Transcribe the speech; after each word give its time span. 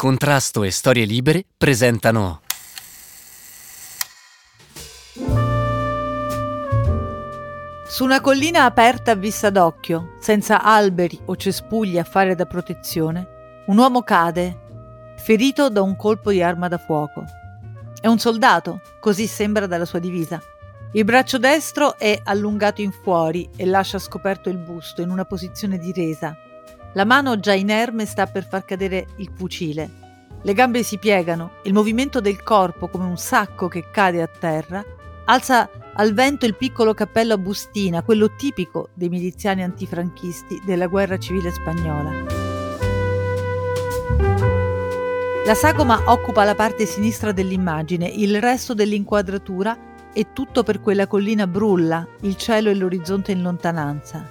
Contrasto 0.00 0.62
e 0.62 0.70
Storie 0.70 1.04
Libere 1.04 1.44
presentano 1.58 2.40
Su 7.86 8.04
una 8.04 8.22
collina 8.22 8.64
aperta 8.64 9.10
a 9.10 9.14
vista 9.14 9.50
d'occhio, 9.50 10.16
senza 10.18 10.62
alberi 10.62 11.20
o 11.26 11.36
cespugli 11.36 11.98
a 11.98 12.04
fare 12.04 12.34
da 12.34 12.46
protezione, 12.46 13.64
un 13.66 13.76
uomo 13.76 14.00
cade, 14.00 15.16
ferito 15.18 15.68
da 15.68 15.82
un 15.82 15.94
colpo 15.96 16.30
di 16.30 16.42
arma 16.42 16.68
da 16.68 16.78
fuoco. 16.78 17.22
È 18.00 18.06
un 18.06 18.18
soldato, 18.18 18.80
così 19.00 19.26
sembra 19.26 19.66
dalla 19.66 19.84
sua 19.84 19.98
divisa. 19.98 20.40
Il 20.92 21.04
braccio 21.04 21.36
destro 21.36 21.98
è 21.98 22.18
allungato 22.24 22.80
in 22.80 22.90
fuori 22.90 23.46
e 23.54 23.66
lascia 23.66 23.98
scoperto 23.98 24.48
il 24.48 24.56
busto 24.56 25.02
in 25.02 25.10
una 25.10 25.26
posizione 25.26 25.76
di 25.76 25.92
resa. 25.92 26.34
La 26.94 27.04
mano 27.04 27.38
già 27.38 27.52
inerme 27.52 28.04
sta 28.04 28.26
per 28.26 28.46
far 28.46 28.64
cadere 28.64 29.06
il 29.16 29.30
fucile. 29.34 29.88
Le 30.42 30.54
gambe 30.54 30.82
si 30.82 30.98
piegano, 30.98 31.52
il 31.64 31.72
movimento 31.72 32.20
del 32.20 32.42
corpo 32.42 32.88
come 32.88 33.04
un 33.04 33.16
sacco 33.16 33.68
che 33.68 33.90
cade 33.90 34.22
a 34.22 34.26
terra 34.26 34.84
alza 35.30 35.70
al 35.94 36.12
vento 36.12 36.46
il 36.46 36.56
piccolo 36.56 36.94
cappello 36.94 37.34
a 37.34 37.38
bustina, 37.38 38.02
quello 38.02 38.34
tipico 38.34 38.88
dei 38.94 39.08
miliziani 39.08 39.62
antifranchisti 39.62 40.62
della 40.64 40.86
guerra 40.86 41.18
civile 41.18 41.50
spagnola. 41.52 42.10
La 45.46 45.54
sagoma 45.54 46.02
occupa 46.06 46.44
la 46.44 46.54
parte 46.54 46.86
sinistra 46.86 47.32
dell'immagine, 47.32 48.06
il 48.06 48.40
resto 48.40 48.74
dell'inquadratura 48.74 49.76
è 50.12 50.32
tutto 50.32 50.62
per 50.62 50.80
quella 50.80 51.06
collina 51.06 51.46
brulla, 51.46 52.06
il 52.22 52.36
cielo 52.36 52.70
e 52.70 52.74
l'orizzonte 52.74 53.32
in 53.32 53.42
lontananza. 53.42 54.28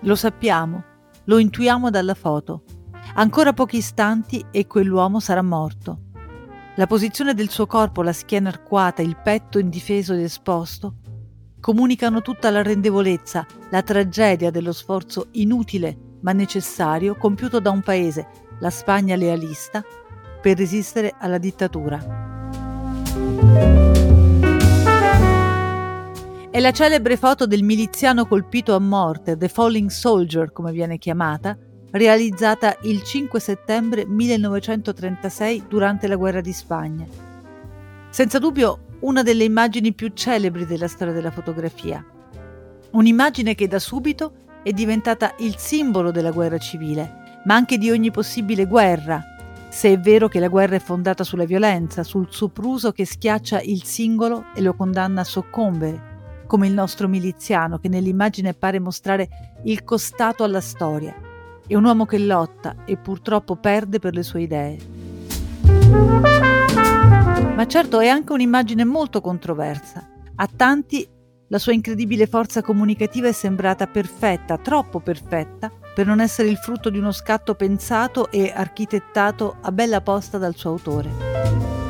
Lo 0.00 0.14
sappiamo, 0.14 0.84
lo 1.24 1.38
intuiamo 1.38 1.90
dalla 1.90 2.14
foto. 2.14 2.64
Ancora 3.14 3.52
pochi 3.52 3.78
istanti 3.78 4.44
e 4.50 4.66
quell'uomo 4.66 5.20
sarà 5.20 5.42
morto. 5.42 6.10
La 6.76 6.86
posizione 6.86 7.34
del 7.34 7.50
suo 7.50 7.66
corpo, 7.66 8.02
la 8.02 8.12
schiena 8.12 8.48
arcuata, 8.48 9.02
il 9.02 9.18
petto 9.22 9.58
indifeso 9.58 10.14
ed 10.14 10.20
esposto, 10.20 10.96
comunicano 11.60 12.22
tutta 12.22 12.50
la 12.50 12.62
rendevolezza, 12.62 13.46
la 13.70 13.82
tragedia 13.82 14.50
dello 14.50 14.72
sforzo 14.72 15.28
inutile 15.32 16.10
ma 16.22 16.32
necessario 16.32 17.16
compiuto 17.16 17.60
da 17.60 17.70
un 17.70 17.82
paese, 17.82 18.26
la 18.60 18.70
Spagna 18.70 19.16
lealista, 19.16 19.84
per 20.40 20.56
resistere 20.56 21.14
alla 21.18 21.38
dittatura. 21.38 22.30
È 26.52 26.60
la 26.60 26.70
celebre 26.70 27.16
foto 27.16 27.46
del 27.46 27.62
miliziano 27.62 28.26
colpito 28.26 28.74
a 28.74 28.78
morte, 28.78 29.38
The 29.38 29.48
Falling 29.48 29.88
Soldier 29.88 30.52
come 30.52 30.70
viene 30.70 30.98
chiamata, 30.98 31.56
realizzata 31.92 32.76
il 32.82 33.02
5 33.02 33.40
settembre 33.40 34.04
1936 34.04 35.64
durante 35.66 36.06
la 36.06 36.16
guerra 36.16 36.42
di 36.42 36.52
Spagna. 36.52 37.06
Senza 38.10 38.38
dubbio 38.38 38.98
una 39.00 39.22
delle 39.22 39.44
immagini 39.44 39.94
più 39.94 40.10
celebri 40.12 40.66
della 40.66 40.88
storia 40.88 41.14
della 41.14 41.30
fotografia. 41.30 42.04
Un'immagine 42.90 43.54
che 43.54 43.66
da 43.66 43.78
subito 43.78 44.34
è 44.62 44.72
diventata 44.72 45.34
il 45.38 45.56
simbolo 45.56 46.10
della 46.10 46.32
guerra 46.32 46.58
civile, 46.58 47.40
ma 47.46 47.54
anche 47.54 47.78
di 47.78 47.90
ogni 47.90 48.10
possibile 48.10 48.66
guerra, 48.66 49.24
se 49.70 49.90
è 49.90 49.98
vero 49.98 50.28
che 50.28 50.38
la 50.38 50.48
guerra 50.48 50.76
è 50.76 50.80
fondata 50.80 51.24
sulla 51.24 51.46
violenza, 51.46 52.02
sul 52.02 52.26
sopruso 52.28 52.92
che 52.92 53.06
schiaccia 53.06 53.62
il 53.62 53.84
singolo 53.84 54.44
e 54.54 54.60
lo 54.60 54.74
condanna 54.74 55.22
a 55.22 55.24
soccombere, 55.24 56.10
come 56.52 56.66
il 56.66 56.74
nostro 56.74 57.08
miliziano 57.08 57.78
che 57.78 57.88
nell'immagine 57.88 58.52
pare 58.52 58.78
mostrare 58.78 59.60
il 59.64 59.84
costato 59.84 60.44
alla 60.44 60.60
storia 60.60 61.14
è 61.66 61.74
un 61.74 61.84
uomo 61.84 62.04
che 62.04 62.18
lotta 62.18 62.84
e 62.84 62.98
purtroppo 62.98 63.56
perde 63.56 63.98
per 63.98 64.12
le 64.12 64.22
sue 64.22 64.42
idee. 64.42 64.78
Ma 67.54 67.66
certo 67.66 68.00
è 68.00 68.08
anche 68.08 68.34
un'immagine 68.34 68.84
molto 68.84 69.22
controversa. 69.22 70.06
A 70.34 70.46
tanti 70.54 71.08
la 71.48 71.58
sua 71.58 71.72
incredibile 71.72 72.26
forza 72.26 72.60
comunicativa 72.60 73.28
è 73.28 73.32
sembrata 73.32 73.86
perfetta, 73.86 74.58
troppo 74.58 75.00
perfetta, 75.00 75.72
per 75.94 76.04
non 76.04 76.20
essere 76.20 76.50
il 76.50 76.58
frutto 76.58 76.90
di 76.90 76.98
uno 76.98 77.12
scatto 77.12 77.54
pensato 77.54 78.30
e 78.30 78.52
architettato 78.54 79.56
a 79.58 79.72
bella 79.72 80.02
posta 80.02 80.36
dal 80.36 80.54
suo 80.54 80.68
autore. 80.68 81.81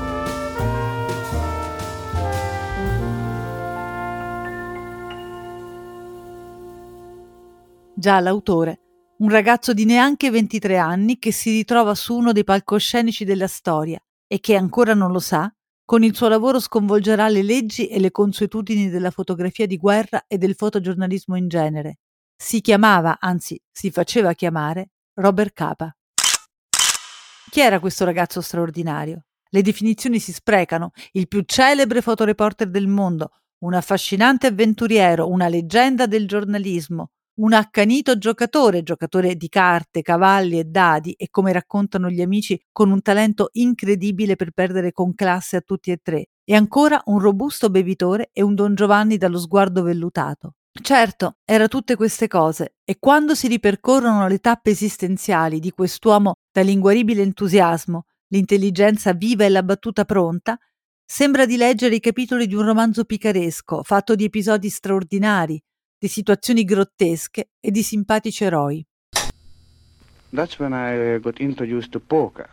Già 8.03 8.19
l'autore 8.19 8.81
un 9.19 9.29
ragazzo 9.29 9.73
di 9.73 9.85
neanche 9.85 10.29
23 10.29 10.77
anni 10.77 11.21
che 11.21 11.31
si 11.31 11.53
ritrova 11.53 11.95
su 11.95 12.17
uno 12.17 12.33
dei 12.33 12.43
palcoscenici 12.43 13.25
della 13.25 13.47
storia 13.47 14.03
e 14.27 14.41
che 14.41 14.57
ancora 14.57 14.93
non 14.93 15.13
lo 15.13 15.21
sa, 15.21 15.49
con 15.85 16.03
il 16.03 16.13
suo 16.17 16.27
lavoro 16.27 16.59
sconvolgerà 16.59 17.29
le 17.29 17.45
leggi 17.45 17.87
e 17.87 18.01
le 18.01 18.11
consuetudini 18.11 18.89
della 18.91 19.13
fotografia 19.13 19.69
di 19.69 19.77
guerra 19.77 20.25
e 20.27 20.37
del 20.37 20.57
fotogiornalismo 20.57 21.37
in 21.37 21.47
genere. 21.47 21.99
Si 22.37 22.61
chiamava, 22.61 23.19
anzi 23.21 23.63
si 23.71 23.93
faceva 23.93 24.33
chiamare, 24.33 24.91
Robert 25.21 25.53
Capa. 25.53 25.97
Chi 27.51 27.61
era 27.61 27.79
questo 27.79 28.05
ragazzo 28.05 28.41
straordinario? 28.41 29.27
Le 29.49 29.63
definizioni 29.63 30.19
si 30.19 30.33
sprecano, 30.33 30.91
il 31.13 31.29
più 31.29 31.43
celebre 31.47 32.03
fotoreporter 32.03 32.69
del 32.69 32.89
mondo, 32.89 33.31
un 33.59 33.75
affascinante 33.75 34.49
avventuriero, 34.49 35.29
una 35.29 35.47
leggenda 35.47 36.07
del 36.07 36.27
giornalismo, 36.27 37.13
un 37.43 37.53
accanito 37.55 38.19
giocatore, 38.19 38.85
giocatore 38.85 39.35
di 39.37 39.49
carte, 39.49 40.03
cavalli 40.03 40.61
e 40.61 40.65
dadi 40.65 41.13
e 41.13 41.29
come 41.29 41.53
raccontano 41.53 42.09
gli 42.09 42.21
amici 42.21 42.61
con 42.71 42.91
un 42.91 43.03
talento 43.03 43.49
incredibile 43.55 44.37
per 44.37 44.53
perdere 44.53 44.93
con 44.93 45.13
classe 45.15 45.57
a 45.57 45.61
tutti 45.61 45.91
e 45.91 45.99
tre, 46.01 46.29
e 46.45 46.55
ancora 46.55 47.03
un 47.07 47.19
robusto 47.19 47.69
bevitore 47.69 48.31
e 48.33 48.43
un 48.43 48.55
Don 48.55 48.77
Giovanni 48.77 49.17
dallo 49.17 49.41
sguardo 49.41 49.83
vellutato. 49.83 50.55
Certo, 50.73 51.39
era 51.45 51.67
tutte 51.67 51.97
queste 51.97 52.29
cose, 52.29 52.77
e 52.85 52.97
quando 53.01 53.35
si 53.35 53.49
ripercorrono 53.49 54.29
le 54.29 54.39
tappe 54.39 54.71
esistenziali 54.71 55.59
di 55.59 55.73
quest'uomo 55.73 56.37
dall'inguaribile 56.53 57.23
entusiasmo, 57.23 58.07
l'intelligenza 58.29 59.13
viva 59.15 59.45
e 59.45 59.49
la 59.49 59.65
battuta 59.65 60.05
pronta, 60.05 60.57
sembra 61.05 61.45
di 61.45 61.57
leggere 61.57 61.97
i 61.97 62.01
capitoli 62.01 62.47
di 62.47 62.55
un 62.55 62.65
romanzo 62.65 63.05
picaresco, 63.05 63.83
fatto 63.83 64.15
di 64.15 64.25
episodi 64.25 64.71
straordinari, 64.71 65.61
di 66.03 66.09
situazioni 66.09 66.65
grottesche 66.65 67.51
e 67.61 67.71
di 67.71 67.81
simpatici 67.85 68.43
eroi. 68.43 68.85
That's 70.35 70.59
when 70.59 70.73
I 70.73 71.21
got 71.21 71.39
introduced 71.39 71.93
to 71.93 72.01
poker. 72.01 72.49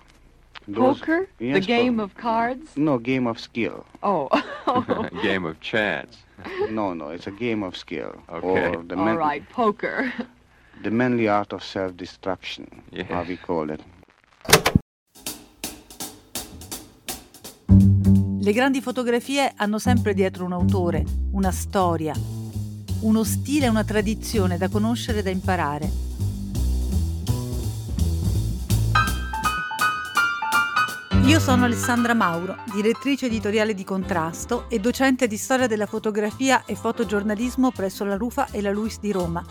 Those, 0.68 1.00
poker? 1.00 1.28
Yes, 1.40 1.66
the 1.66 1.66
game 1.66 1.96
po- 1.96 2.04
of 2.04 2.14
cards? 2.14 2.76
No, 2.76 3.00
game 3.00 3.28
of 3.28 3.40
skill. 3.40 3.86
Oh. 4.04 4.30
game 5.24 5.48
of 5.48 5.60
chance. 5.62 6.18
no, 6.70 6.94
no, 6.94 7.10
it's 7.10 7.26
a 7.26 7.32
game 7.32 7.66
of 7.66 7.76
skill. 7.76 8.22
Okay. 8.30 8.76
Or 8.76 8.84
the 8.84 8.96
All 8.96 9.18
right, 9.18 9.44
poker. 9.50 10.14
The 10.84 10.92
manly 10.92 11.28
art 11.28 11.52
of 11.52 11.62
self-destruction, 11.62 12.84
yeah. 12.92 13.04
how 13.10 13.24
we 13.24 13.36
call 13.36 13.70
it. 13.70 13.82
Le 18.42 18.54
grandi 18.54 18.80
fotografie 18.80 19.52
hanno 19.58 19.78
sempre 19.78 20.14
dietro 20.14 20.46
un 20.46 20.54
autore, 20.54 21.04
una 21.34 21.52
storia, 21.52 22.14
uno 23.02 23.24
stile 23.24 23.66
e 23.66 23.70
una 23.70 23.84
tradizione 23.84 24.58
da 24.58 24.70
conoscere 24.70 25.20
e 25.20 25.24
da 25.24 25.30
imparare. 25.30 26.08
Io 31.26 31.40
sono 31.40 31.66
Alessandra 31.66 32.16
Mauro, 32.16 32.58
direttrice 32.74 33.28
editoriale 33.28 33.76
di 33.76 33.84
Contrasto 33.84 34.66
e 34.68 34.80
docente 34.80 35.28
di 35.28 35.38
storia 35.38 35.68
della 35.68 35.86
fotografia 35.86 36.64
e 36.66 36.76
fotogiornalismo 36.76 37.72
presso 37.72 38.04
la 38.04 38.18
Rufa 38.18 38.48
e 38.50 38.62
la 38.62 38.72
Luis 38.72 39.00
di 39.00 39.12
Roma. 39.12 39.46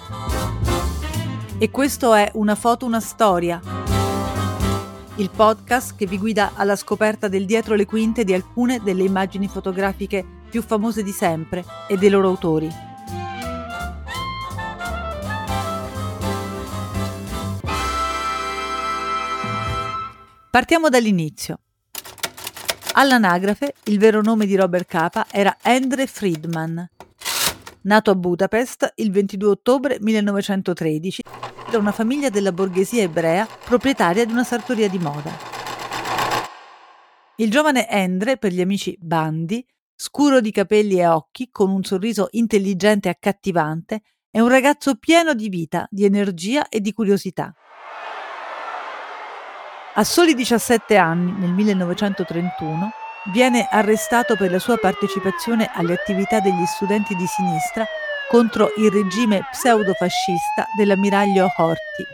E 1.56 1.70
questo 1.70 2.14
è 2.14 2.30
Una 2.34 2.56
foto, 2.56 2.84
una 2.84 3.00
storia, 3.00 3.60
il 5.16 5.30
podcast 5.30 5.96
che 5.96 6.06
vi 6.06 6.18
guida 6.18 6.52
alla 6.54 6.76
scoperta 6.76 7.28
del 7.28 7.44
dietro 7.44 7.74
le 7.74 7.86
quinte 7.86 8.24
di 8.24 8.34
alcune 8.34 8.80
delle 8.82 9.04
immagini 9.04 9.48
fotografiche 9.48 10.24
più 10.48 10.62
famose 10.62 11.02
di 11.02 11.12
sempre 11.12 11.64
e 11.88 11.96
dei 11.96 12.08
loro 12.08 12.28
autori. 12.28 12.87
Partiamo 20.58 20.88
dall'inizio. 20.88 21.60
All'anagrafe, 22.94 23.74
il 23.84 23.96
vero 24.00 24.22
nome 24.22 24.44
di 24.44 24.56
Robert 24.56 24.88
Capa 24.88 25.26
era 25.30 25.56
Andre 25.62 26.08
Friedman. 26.08 26.84
Nato 27.82 28.10
a 28.10 28.16
Budapest 28.16 28.94
il 28.96 29.12
22 29.12 29.48
ottobre 29.50 29.98
1913 30.00 31.22
da 31.70 31.78
una 31.78 31.92
famiglia 31.92 32.28
della 32.28 32.50
borghesia 32.50 33.02
ebrea 33.02 33.46
proprietaria 33.46 34.24
di 34.24 34.32
una 34.32 34.42
sartoria 34.42 34.88
di 34.88 34.98
moda. 34.98 35.30
Il 37.36 37.52
giovane 37.52 37.86
Andre, 37.86 38.36
per 38.36 38.50
gli 38.50 38.60
amici 38.60 38.98
Bandi, 39.00 39.64
scuro 39.94 40.40
di 40.40 40.50
capelli 40.50 40.98
e 40.98 41.06
occhi, 41.06 41.50
con 41.52 41.70
un 41.70 41.84
sorriso 41.84 42.26
intelligente 42.32 43.06
e 43.06 43.12
accattivante, 43.12 44.02
è 44.28 44.40
un 44.40 44.48
ragazzo 44.48 44.96
pieno 44.96 45.34
di 45.34 45.50
vita, 45.50 45.86
di 45.88 46.04
energia 46.04 46.68
e 46.68 46.80
di 46.80 46.92
curiosità. 46.92 47.54
A 49.98 50.04
soli 50.04 50.34
17 50.34 50.96
anni, 50.96 51.32
nel 51.32 51.50
1931, 51.50 52.90
viene 53.32 53.66
arrestato 53.68 54.36
per 54.36 54.48
la 54.48 54.60
sua 54.60 54.76
partecipazione 54.76 55.68
alle 55.74 55.92
attività 55.92 56.38
degli 56.38 56.64
studenti 56.66 57.16
di 57.16 57.26
sinistra 57.26 57.84
contro 58.30 58.70
il 58.76 58.92
regime 58.92 59.48
pseudofascista 59.50 60.66
dell'ammiraglio 60.76 61.48
Horthy. 61.56 62.04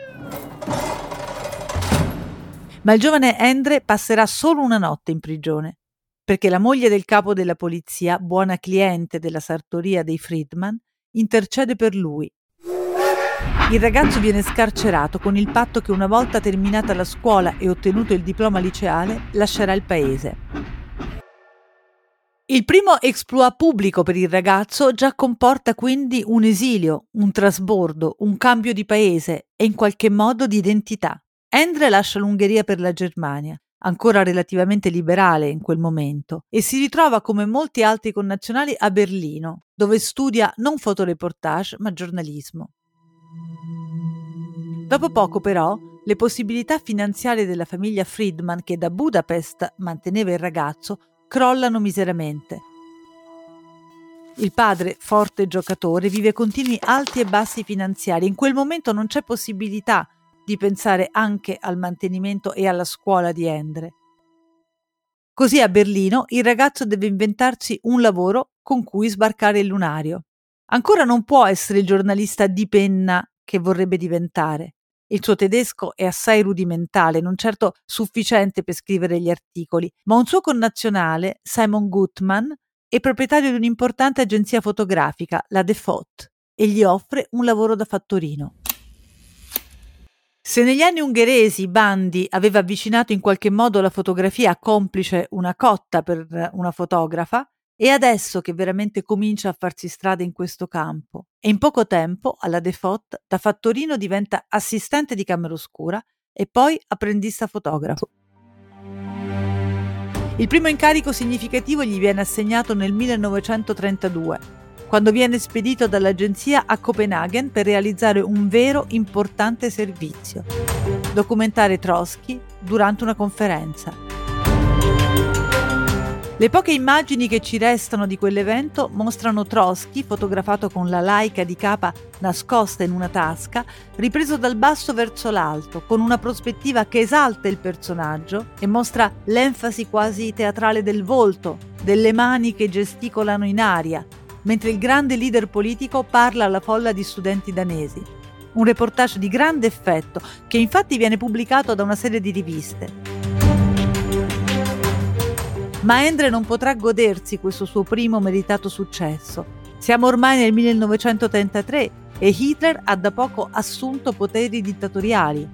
Ma 2.81 2.93
il 2.93 2.99
giovane 2.99 3.37
Endre 3.37 3.81
passerà 3.81 4.25
solo 4.25 4.63
una 4.63 4.79
notte 4.79 5.11
in 5.11 5.19
prigione, 5.19 5.77
perché 6.23 6.49
la 6.49 6.57
moglie 6.57 6.89
del 6.89 7.05
capo 7.05 7.33
della 7.33 7.53
polizia, 7.53 8.17
buona 8.17 8.57
cliente 8.57 9.19
della 9.19 9.39
sartoria 9.39 10.01
dei 10.01 10.17
Friedman, 10.17 10.75
intercede 11.11 11.75
per 11.75 11.93
lui. 11.93 12.33
Il 13.71 13.79
ragazzo 13.79 14.19
viene 14.19 14.43
scarcerato 14.43 15.17
con 15.17 15.35
il 15.35 15.51
patto 15.51 15.81
che 15.81 15.91
una 15.91 16.05
volta 16.05 16.39
terminata 16.39 16.93
la 16.93 17.03
scuola 17.03 17.57
e 17.57 17.67
ottenuto 17.67 18.13
il 18.13 18.21
diploma 18.21 18.59
liceale 18.59 19.23
lascerà 19.31 19.73
il 19.73 19.81
paese. 19.81 20.37
Il 22.45 22.63
primo 22.63 23.01
exploit 23.01 23.55
pubblico 23.55 24.03
per 24.03 24.15
il 24.17 24.29
ragazzo 24.29 24.91
già 24.91 25.15
comporta 25.15 25.73
quindi 25.73 26.21
un 26.23 26.43
esilio, 26.43 27.05
un 27.13 27.31
trasbordo, 27.31 28.17
un 28.19 28.37
cambio 28.37 28.71
di 28.71 28.85
paese 28.85 29.47
e 29.55 29.65
in 29.65 29.73
qualche 29.73 30.11
modo 30.11 30.45
di 30.45 30.57
identità. 30.57 31.19
Endre 31.49 31.89
lascia 31.89 32.19
l'Ungheria 32.19 32.63
per 32.63 32.79
la 32.79 32.93
Germania, 32.93 33.59
ancora 33.79 34.21
relativamente 34.21 34.89
liberale 34.89 35.49
in 35.49 35.59
quel 35.59 35.79
momento, 35.79 36.43
e 36.49 36.61
si 36.61 36.77
ritrova 36.77 37.19
come 37.21 37.47
molti 37.47 37.81
altri 37.81 38.11
connazionali 38.11 38.75
a 38.77 38.91
Berlino, 38.91 39.63
dove 39.73 39.97
studia 39.97 40.53
non 40.57 40.77
fotoreportage 40.77 41.77
ma 41.79 41.91
giornalismo. 41.91 42.69
Dopo 44.87 45.09
poco 45.09 45.39
però 45.39 45.75
le 46.03 46.15
possibilità 46.15 46.77
finanziarie 46.77 47.47
della 47.47 47.65
famiglia 47.65 48.03
Friedman 48.03 48.61
che 48.63 48.77
da 48.77 48.91
Budapest 48.91 49.73
manteneva 49.77 50.31
il 50.31 50.37
ragazzo 50.37 50.99
crollano 51.27 51.79
miseramente. 51.79 52.59
Il 54.35 54.53
padre, 54.53 54.95
forte 54.99 55.47
giocatore, 55.47 56.07
vive 56.07 56.33
continui 56.33 56.77
alti 56.79 57.21
e 57.21 57.25
bassi 57.25 57.63
finanziari. 57.63 58.27
In 58.27 58.35
quel 58.35 58.53
momento 58.53 58.93
non 58.93 59.07
c'è 59.07 59.23
possibilità 59.23 60.07
di 60.45 60.55
pensare 60.55 61.09
anche 61.11 61.57
al 61.59 61.79
mantenimento 61.79 62.53
e 62.53 62.67
alla 62.67 62.83
scuola 62.83 63.31
di 63.31 63.45
Endre. 63.45 63.93
Così 65.33 65.61
a 65.61 65.67
Berlino 65.67 66.25
il 66.27 66.43
ragazzo 66.43 66.85
deve 66.85 67.07
inventarsi 67.07 67.79
un 67.83 68.01
lavoro 68.01 68.51
con 68.61 68.83
cui 68.83 69.09
sbarcare 69.09 69.59
il 69.59 69.67
lunario. 69.67 70.25
Ancora 70.67 71.05
non 71.05 71.23
può 71.23 71.43
essere 71.47 71.79
il 71.79 71.85
giornalista 71.87 72.45
di 72.45 72.67
penna 72.67 73.27
che 73.43 73.57
vorrebbe 73.57 73.97
diventare. 73.97 74.74
Il 75.07 75.23
suo 75.23 75.35
tedesco 75.35 75.95
è 75.95 76.05
assai 76.05 76.41
rudimentale, 76.41 77.21
non 77.21 77.37
certo 77.37 77.73
sufficiente 77.85 78.63
per 78.63 78.73
scrivere 78.73 79.19
gli 79.19 79.29
articoli, 79.29 79.91
ma 80.05 80.15
un 80.15 80.25
suo 80.25 80.41
connazionale, 80.41 81.39
Simon 81.43 81.89
Gutmann, 81.89 82.49
è 82.87 82.99
proprietario 82.99 83.51
di 83.51 83.55
un'importante 83.55 84.21
agenzia 84.21 84.61
fotografica, 84.61 85.43
la 85.49 85.61
Default, 85.61 86.31
e 86.55 86.67
gli 86.67 86.83
offre 86.83 87.27
un 87.31 87.45
lavoro 87.45 87.75
da 87.75 87.85
fattorino. 87.85 88.55
Se 90.41 90.63
negli 90.63 90.81
anni 90.81 91.01
ungheresi 91.01 91.67
Bandi 91.67 92.25
aveva 92.29 92.59
avvicinato 92.59 93.13
in 93.13 93.19
qualche 93.19 93.49
modo 93.49 93.81
la 93.81 93.89
fotografia 93.89 94.55
complice 94.57 95.27
una 95.31 95.55
cotta 95.55 96.01
per 96.01 96.49
una 96.53 96.71
fotografa, 96.71 97.47
è 97.77 97.89
adesso 97.89 98.39
che 98.39 98.53
veramente 98.53 99.03
comincia 99.03 99.49
a 99.49 99.55
farsi 99.57 99.89
strada 99.89 100.23
in 100.23 100.31
questo 100.31 100.65
campo 100.67 101.25
e 101.39 101.49
in 101.49 101.57
poco 101.57 101.85
tempo 101.85 102.37
alla 102.39 102.61
Default 102.61 103.23
da 103.27 103.37
fattorino 103.37 103.97
diventa 103.97 104.45
assistente 104.47 105.13
di 105.13 105.25
camera 105.25 105.53
oscura 105.53 106.01
e 106.31 106.47
poi 106.49 106.79
apprendista 106.87 107.47
fotografo. 107.47 108.09
Il 110.37 110.47
primo 110.47 110.69
incarico 110.69 111.11
significativo 111.11 111.83
gli 111.83 111.99
viene 111.99 112.21
assegnato 112.21 112.73
nel 112.73 112.93
1932, 112.93 114.39
quando 114.87 115.11
viene 115.11 115.37
spedito 115.37 115.87
dall'agenzia 115.87 116.63
a 116.65 116.77
Copenaghen 116.77 117.51
per 117.51 117.65
realizzare 117.65 118.21
un 118.21 118.47
vero 118.47 118.85
importante 118.89 119.69
servizio, 119.69 120.45
documentare 121.13 121.77
Trotsky 121.79 122.39
durante 122.59 123.03
una 123.03 123.15
conferenza. 123.15 123.93
Le 126.37 126.49
poche 126.49 126.73
immagini 126.73 127.29
che 127.29 127.39
ci 127.39 127.57
restano 127.57 128.05
di 128.05 128.17
quell'evento 128.17 128.89
mostrano 128.91 129.45
Trotsky, 129.45 130.03
fotografato 130.03 130.69
con 130.69 130.89
la 130.89 130.99
laica 130.99 131.45
di 131.45 131.55
capa 131.55 131.93
nascosta 132.19 132.83
in 132.83 132.91
una 132.91 133.07
tasca, 133.07 133.63
ripreso 133.95 134.35
dal 134.35 134.57
basso 134.57 134.93
verso 134.93 135.31
l'alto, 135.31 135.83
con 135.87 136.01
una 136.01 136.17
prospettiva 136.17 136.87
che 136.87 136.99
esalta 136.99 137.47
il 137.47 137.55
personaggio 137.55 138.47
e 138.59 138.67
mostra 138.67 139.09
l'enfasi 139.23 139.87
quasi 139.87 140.33
teatrale 140.33 140.83
del 140.83 141.05
volto, 141.05 141.57
delle 141.81 142.11
mani 142.11 142.53
che 142.53 142.67
gesticolano 142.67 143.45
in 143.45 143.61
aria, 143.61 144.05
mentre 144.41 144.71
il 144.71 144.77
grande 144.77 145.15
leader 145.15 145.47
politico 145.47 146.03
parla 146.03 146.43
alla 146.43 146.59
folla 146.59 146.91
di 146.91 147.03
studenti 147.03 147.53
danesi. 147.53 148.03
Un 148.55 148.65
reportage 148.65 149.19
di 149.19 149.29
grande 149.29 149.67
effetto 149.67 150.19
che 150.47 150.57
infatti 150.57 150.97
viene 150.97 151.15
pubblicato 151.15 151.73
da 151.75 151.83
una 151.83 151.95
serie 151.95 152.19
di 152.19 152.31
riviste 152.31 153.44
ma 155.85 156.03
Endre 156.03 156.31
non 156.31 156.45
potrà 156.45 156.73
godersi 156.73 157.37
questo 157.37 157.65
suo 157.65 157.83
primo 157.83 158.19
meritato 158.19 158.69
successo. 158.69 159.45
Siamo 159.77 160.07
ormai 160.07 160.39
nel 160.39 160.51
1933 160.51 161.91
e 162.17 162.27
Hitler 162.27 162.81
ha 162.83 162.95
da 162.95 163.11
poco 163.11 163.47
assunto 163.51 164.11
poteri 164.11 164.61
dittatoriali. 164.61 165.47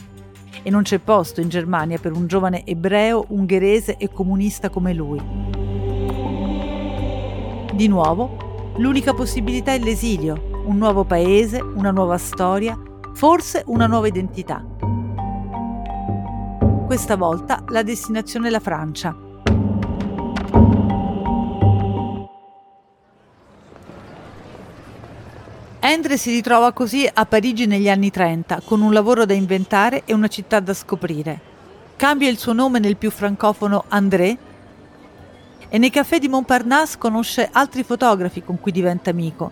E 0.63 0.69
non 0.69 0.83
c'è 0.83 0.99
posto 0.99 1.41
in 1.41 1.49
Germania 1.49 1.97
per 1.99 2.13
un 2.13 2.27
giovane 2.27 2.65
ebreo, 2.65 3.25
ungherese 3.27 3.97
e 3.97 4.09
comunista 4.09 4.69
come 4.69 4.93
lui. 4.93 5.21
Di 7.73 7.87
nuovo, 7.89 8.73
l'unica 8.77 9.13
possibilità 9.13 9.73
è 9.73 9.79
l'esilio, 9.79 10.63
un 10.65 10.77
nuovo 10.77 11.03
paese, 11.03 11.59
una 11.59 11.91
nuova 11.91 12.17
storia, 12.17 12.79
forse 13.13 13.63
una 13.65 13.85
nuova 13.85 14.07
identità. 14.07 14.65
Questa 16.85 17.17
volta 17.17 17.65
la 17.67 17.83
destinazione 17.83 18.47
è 18.47 18.51
la 18.51 18.59
Francia 18.61 19.29
Endre 26.01 26.17
si 26.17 26.31
ritrova 26.31 26.71
così 26.71 27.07
a 27.13 27.27
Parigi 27.27 27.67
negli 27.67 27.87
anni 27.87 28.09
30, 28.09 28.63
con 28.65 28.81
un 28.81 28.91
lavoro 28.91 29.23
da 29.23 29.35
inventare 29.35 30.01
e 30.05 30.15
una 30.15 30.29
città 30.29 30.59
da 30.59 30.73
scoprire. 30.73 31.39
Cambia 31.95 32.27
il 32.27 32.39
suo 32.39 32.53
nome 32.53 32.79
nel 32.79 32.97
più 32.97 33.11
francofono 33.11 33.83
André 33.87 34.35
e 35.69 35.77
nei 35.77 35.91
caffè 35.91 36.17
di 36.17 36.27
Montparnasse 36.27 36.97
conosce 36.97 37.47
altri 37.51 37.83
fotografi 37.83 38.41
con 38.41 38.59
cui 38.59 38.71
diventa 38.71 39.11
amico. 39.11 39.51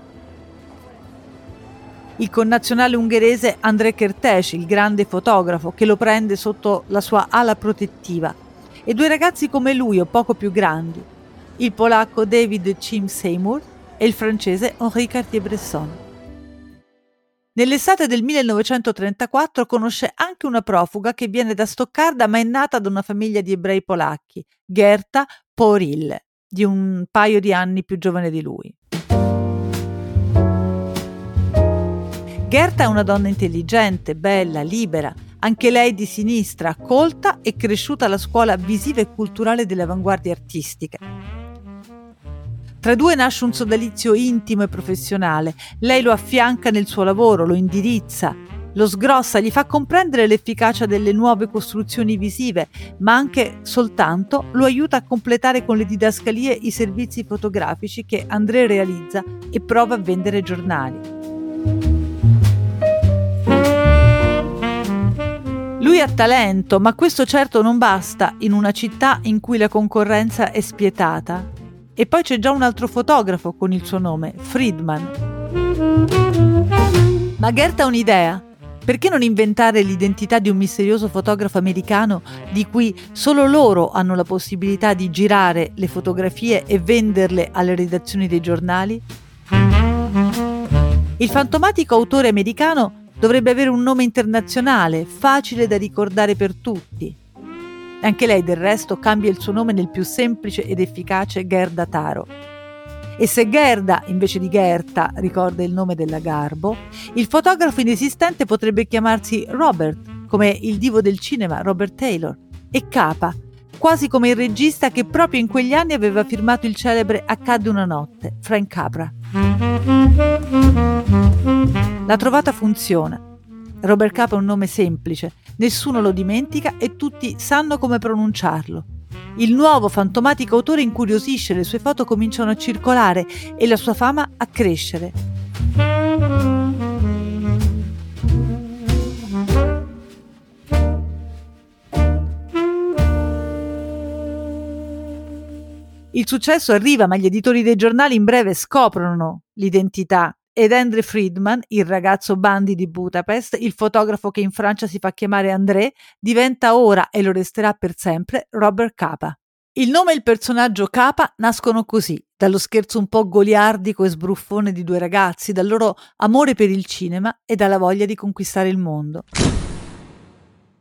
Il 2.16 2.32
connazionale 2.32 2.96
ungherese 2.96 3.58
André 3.60 3.94
Kertész, 3.94 4.54
il 4.54 4.66
grande 4.66 5.06
fotografo, 5.06 5.72
che 5.76 5.86
lo 5.86 5.98
prende 5.98 6.36
sotto 6.36 6.86
la 6.88 7.00
sua 7.00 7.28
ala 7.30 7.56
protettiva, 7.56 8.34
e 8.84 8.92
due 8.96 9.08
ragazzi 9.08 9.52
come 9.52 9.76
lui 9.76 10.00
o 10.00 10.06
poco 10.06 10.34
più 10.34 10.52
grandi, 10.52 11.00
il 11.58 11.72
polacco 11.74 12.26
David 12.26 12.76
Chim 12.80 13.06
Seymour 13.06 13.62
e 13.98 14.08
il 14.08 14.14
francese 14.14 14.74
Henri 14.80 15.06
Cartier-Bresson. 15.06 16.08
Nell'estate 17.54 18.06
del 18.06 18.24
1934 18.24 19.66
conosce 19.66 20.12
anche 20.14 20.46
una 20.46 20.62
profuga 20.62 21.16
che 21.16 21.28
viene 21.28 21.56
da 21.56 21.66
Stoccarda 21.66 22.28
ma 22.28 22.38
è 22.38 22.44
nata 22.44 22.78
da 22.78 22.90
una 22.90 23.02
famiglia 23.02 23.42
di 23.42 23.52
ebrei 23.52 23.84
polacchi, 23.84 24.46
Gerta 24.64 25.26
Porille, 25.54 26.28
di 26.48 26.64
un 26.64 27.06
paio 27.10 27.40
di 27.40 27.52
anni 27.52 27.84
più 27.84 27.98
giovane 27.98 28.30
di 28.30 28.42
lui. 28.42 28.74
Gerta 32.48 32.84
è 32.84 32.88
una 32.88 33.04
donna 33.04 33.28
intelligente, 33.28 34.16
bella, 34.16 34.62
libera, 34.62 35.14
anche 35.40 35.72
lei 35.72 35.94
di 35.94 36.06
sinistra, 36.06 36.76
colta 36.76 37.40
e 37.42 37.56
cresciuta 37.56 38.06
alla 38.06 38.18
scuola 38.18 38.56
visiva 38.58 39.02
e 39.02 39.12
culturale 39.12 39.66
delle 39.66 39.84
avanguardie 39.84 40.32
artistiche. 40.32 40.98
Tra 42.80 42.94
i 42.94 42.96
due 42.96 43.14
nasce 43.14 43.44
un 43.44 43.52
sodalizio 43.52 44.14
intimo 44.14 44.64
e 44.64 44.70
professionale. 44.70 45.54
Lei 45.80 46.02
lo 46.02 46.14
affianca 46.14 46.70
nel 46.70 46.88
suo 46.88 47.04
lavoro, 47.04 47.46
lo 47.46 47.54
indirizza, 47.54 48.34
lo 48.74 48.88
sgrossa, 48.88 49.42
gli 49.42 49.52
fa 49.52 49.66
comprendere 49.66 50.28
l'efficacia 50.28 50.86
delle 50.86 51.12
nuove 51.12 51.50
costruzioni 51.50 52.16
visive, 52.16 52.70
ma 53.00 53.16
anche 53.16 53.60
soltanto 53.64 54.46
lo 54.54 54.64
aiuta 54.64 54.96
a 54.96 55.04
completare 55.04 55.66
con 55.66 55.76
le 55.76 55.86
didascalie 55.86 56.54
i 56.54 56.72
servizi 56.72 57.26
fotografici 57.26 58.06
che 58.06 58.24
André 58.26 58.66
realizza 58.66 59.22
e 59.50 59.60
prova 59.60 59.96
a 59.96 60.00
vendere 60.00 60.42
giornali. 60.42 61.18
Lui 65.82 66.00
ha 66.00 66.08
talento, 66.08 66.80
ma 66.80 66.94
questo 66.94 67.26
certo 67.26 67.62
non 67.62 67.78
basta 67.78 68.36
in 68.40 68.54
una 68.54 68.72
città 68.72 69.20
in 69.24 69.42
cui 69.42 69.58
la 69.58 69.68
concorrenza 69.68 70.52
è 70.52 70.62
spietata 70.62 71.59
e 72.00 72.06
poi 72.06 72.22
c'è 72.22 72.40
già 72.40 72.52
un 72.52 72.62
altro 72.62 72.88
fotografo 72.88 73.52
con 73.52 73.74
il 73.74 73.84
suo 73.84 73.98
nome, 73.98 74.34
Friedman. 74.38 75.10
Ma 77.36 77.52
Gert 77.52 77.82
ha 77.82 77.86
un'idea. 77.88 78.42
Perché 78.86 79.10
non 79.10 79.22
inventare 79.22 79.82
l'identità 79.82 80.40
di 80.40 80.48
un 80.48 80.56
misterioso 80.56 81.10
fotografo 81.10 81.58
americano 81.58 82.22
di 82.54 82.66
cui 82.68 82.98
solo 83.12 83.46
loro 83.48 83.92
hanno 83.92 84.16
la 84.16 84.24
possibilità 84.24 84.94
di 84.94 85.10
girare 85.10 85.72
le 85.76 85.88
fotografie 85.90 86.64
e 86.66 86.80
venderle 86.80 87.50
alle 87.52 87.76
redazioni 87.76 88.30
dei 88.30 88.40
giornali? 88.40 89.02
Il 91.18 91.30
fantomatico 91.30 91.96
autore 91.96 92.30
americano 92.30 93.08
dovrebbe 93.20 93.52
avere 93.52 93.70
un 93.70 93.84
nome 93.84 94.04
internazionale, 94.04 95.04
facile 95.04 95.68
da 95.68 95.78
ricordare 95.78 96.38
per 96.38 96.56
tutti. 96.56 97.14
Anche 98.02 98.26
lei 98.26 98.44
del 98.44 98.56
resto 98.56 98.98
cambia 98.98 99.30
il 99.30 99.40
suo 99.40 99.52
nome 99.52 99.74
nel 99.74 99.90
più 99.90 100.04
semplice 100.04 100.64
ed 100.66 100.80
efficace 100.80 101.46
Gerda 101.46 101.86
Taro. 101.86 102.26
E 103.18 103.28
se 103.28 103.50
Gerda, 103.50 104.04
invece 104.06 104.40
di 104.40 104.48
Gerta, 104.48 105.12
ricorda 105.16 105.64
il 105.64 105.74
nome 105.74 105.96
della 105.96 106.20
Garbo, 106.20 106.78
il 107.16 107.26
fotografo 107.26 107.82
inesistente 107.82 108.46
potrebbe 108.46 108.88
chiamarsi 108.88 109.46
Robert, 109.50 110.28
come 110.28 110.48
il 110.48 110.78
divo 110.78 111.02
del 111.02 111.20
cinema 111.20 111.60
Robert 111.60 111.96
Taylor, 111.96 112.38
e 112.72 112.88
Capa, 112.88 113.36
quasi 113.78 114.08
come 114.08 114.30
il 114.30 114.38
regista 114.38 114.90
che 114.90 115.04
proprio 115.04 115.42
in 115.42 115.48
quegli 115.48 115.74
anni 115.74 115.92
aveva 115.92 116.24
firmato 116.24 116.66
il 116.68 116.76
celebre 116.76 117.24
Accadde 117.26 117.68
una 117.68 117.86
notte, 117.86 118.38
Frank 118.40 118.68
Capra. 118.68 119.12
La 122.06 122.16
trovata 122.16 122.54
funziona. 122.54 123.29
Robert 123.82 124.14
Capa 124.14 124.36
è 124.36 124.40
un 124.40 124.46
nome 124.46 124.68
semplice, 124.68 125.32
nessuno 125.58 126.02
lo 126.02 126.12
dimentica 126.12 126.78
e 126.78 126.96
tutti 126.96 127.36
sanno 127.38 127.78
come 127.78 127.98
pronunciarlo. 127.98 128.86
Il 129.38 129.54
nuovo 129.54 129.88
fantomatico 129.88 130.58
autore 130.58 130.82
incuriosisce, 130.82 131.54
le 131.54 131.64
sue 131.64 131.80
foto 131.80 132.04
cominciano 132.04 132.52
a 132.52 132.56
circolare 132.56 133.26
e 133.56 133.68
la 133.68 133.78
sua 133.78 133.94
fama 133.94 134.30
a 134.36 134.46
crescere. 134.48 135.14
Il 146.12 146.28
successo 146.28 146.74
arriva, 146.74 147.08
ma 147.08 147.16
gli 147.16 147.28
editori 147.28 147.64
dei 147.64 147.76
giornali 147.76 148.16
in 148.16 148.26
breve 148.26 148.54
scoprono 148.54 149.44
l'identità 149.54 150.34
ed 150.60 150.74
Andre 150.74 151.04
Friedman, 151.04 151.62
il 151.70 151.86
ragazzo 151.86 152.36
Bandi 152.36 152.76
di 152.76 152.90
Budapest, 152.90 153.56
il 153.62 153.72
fotografo 153.72 154.30
che 154.30 154.42
in 154.42 154.52
Francia 154.52 154.88
si 154.88 155.00
fa 155.00 155.14
chiamare 155.14 155.52
André, 155.52 155.94
diventa 156.20 156.76
ora 156.76 157.08
e 157.12 157.22
lo 157.22 157.32
resterà 157.32 157.72
per 157.72 157.94
sempre 157.96 158.48
Robert 158.50 158.94
Capa. 158.94 159.34
Il 159.78 159.90
nome 159.90 160.12
e 160.12 160.16
il 160.16 160.22
personaggio 160.22 160.88
Capa 160.88 161.34
nascono 161.38 161.86
così, 161.86 162.22
dallo 162.36 162.58
scherzo 162.58 163.00
un 163.00 163.08
po' 163.08 163.30
goliardico 163.30 164.04
e 164.04 164.10
sbruffone 164.10 164.74
di 164.74 164.84
due 164.84 165.00
ragazzi, 165.00 165.54
dal 165.54 165.66
loro 165.66 165.96
amore 166.18 166.56
per 166.56 166.70
il 166.70 166.84
cinema 166.84 167.34
e 167.46 167.56
dalla 167.56 167.78
voglia 167.78 168.04
di 168.04 168.16
conquistare 168.16 168.68
il 168.68 168.78
mondo. 168.78 169.24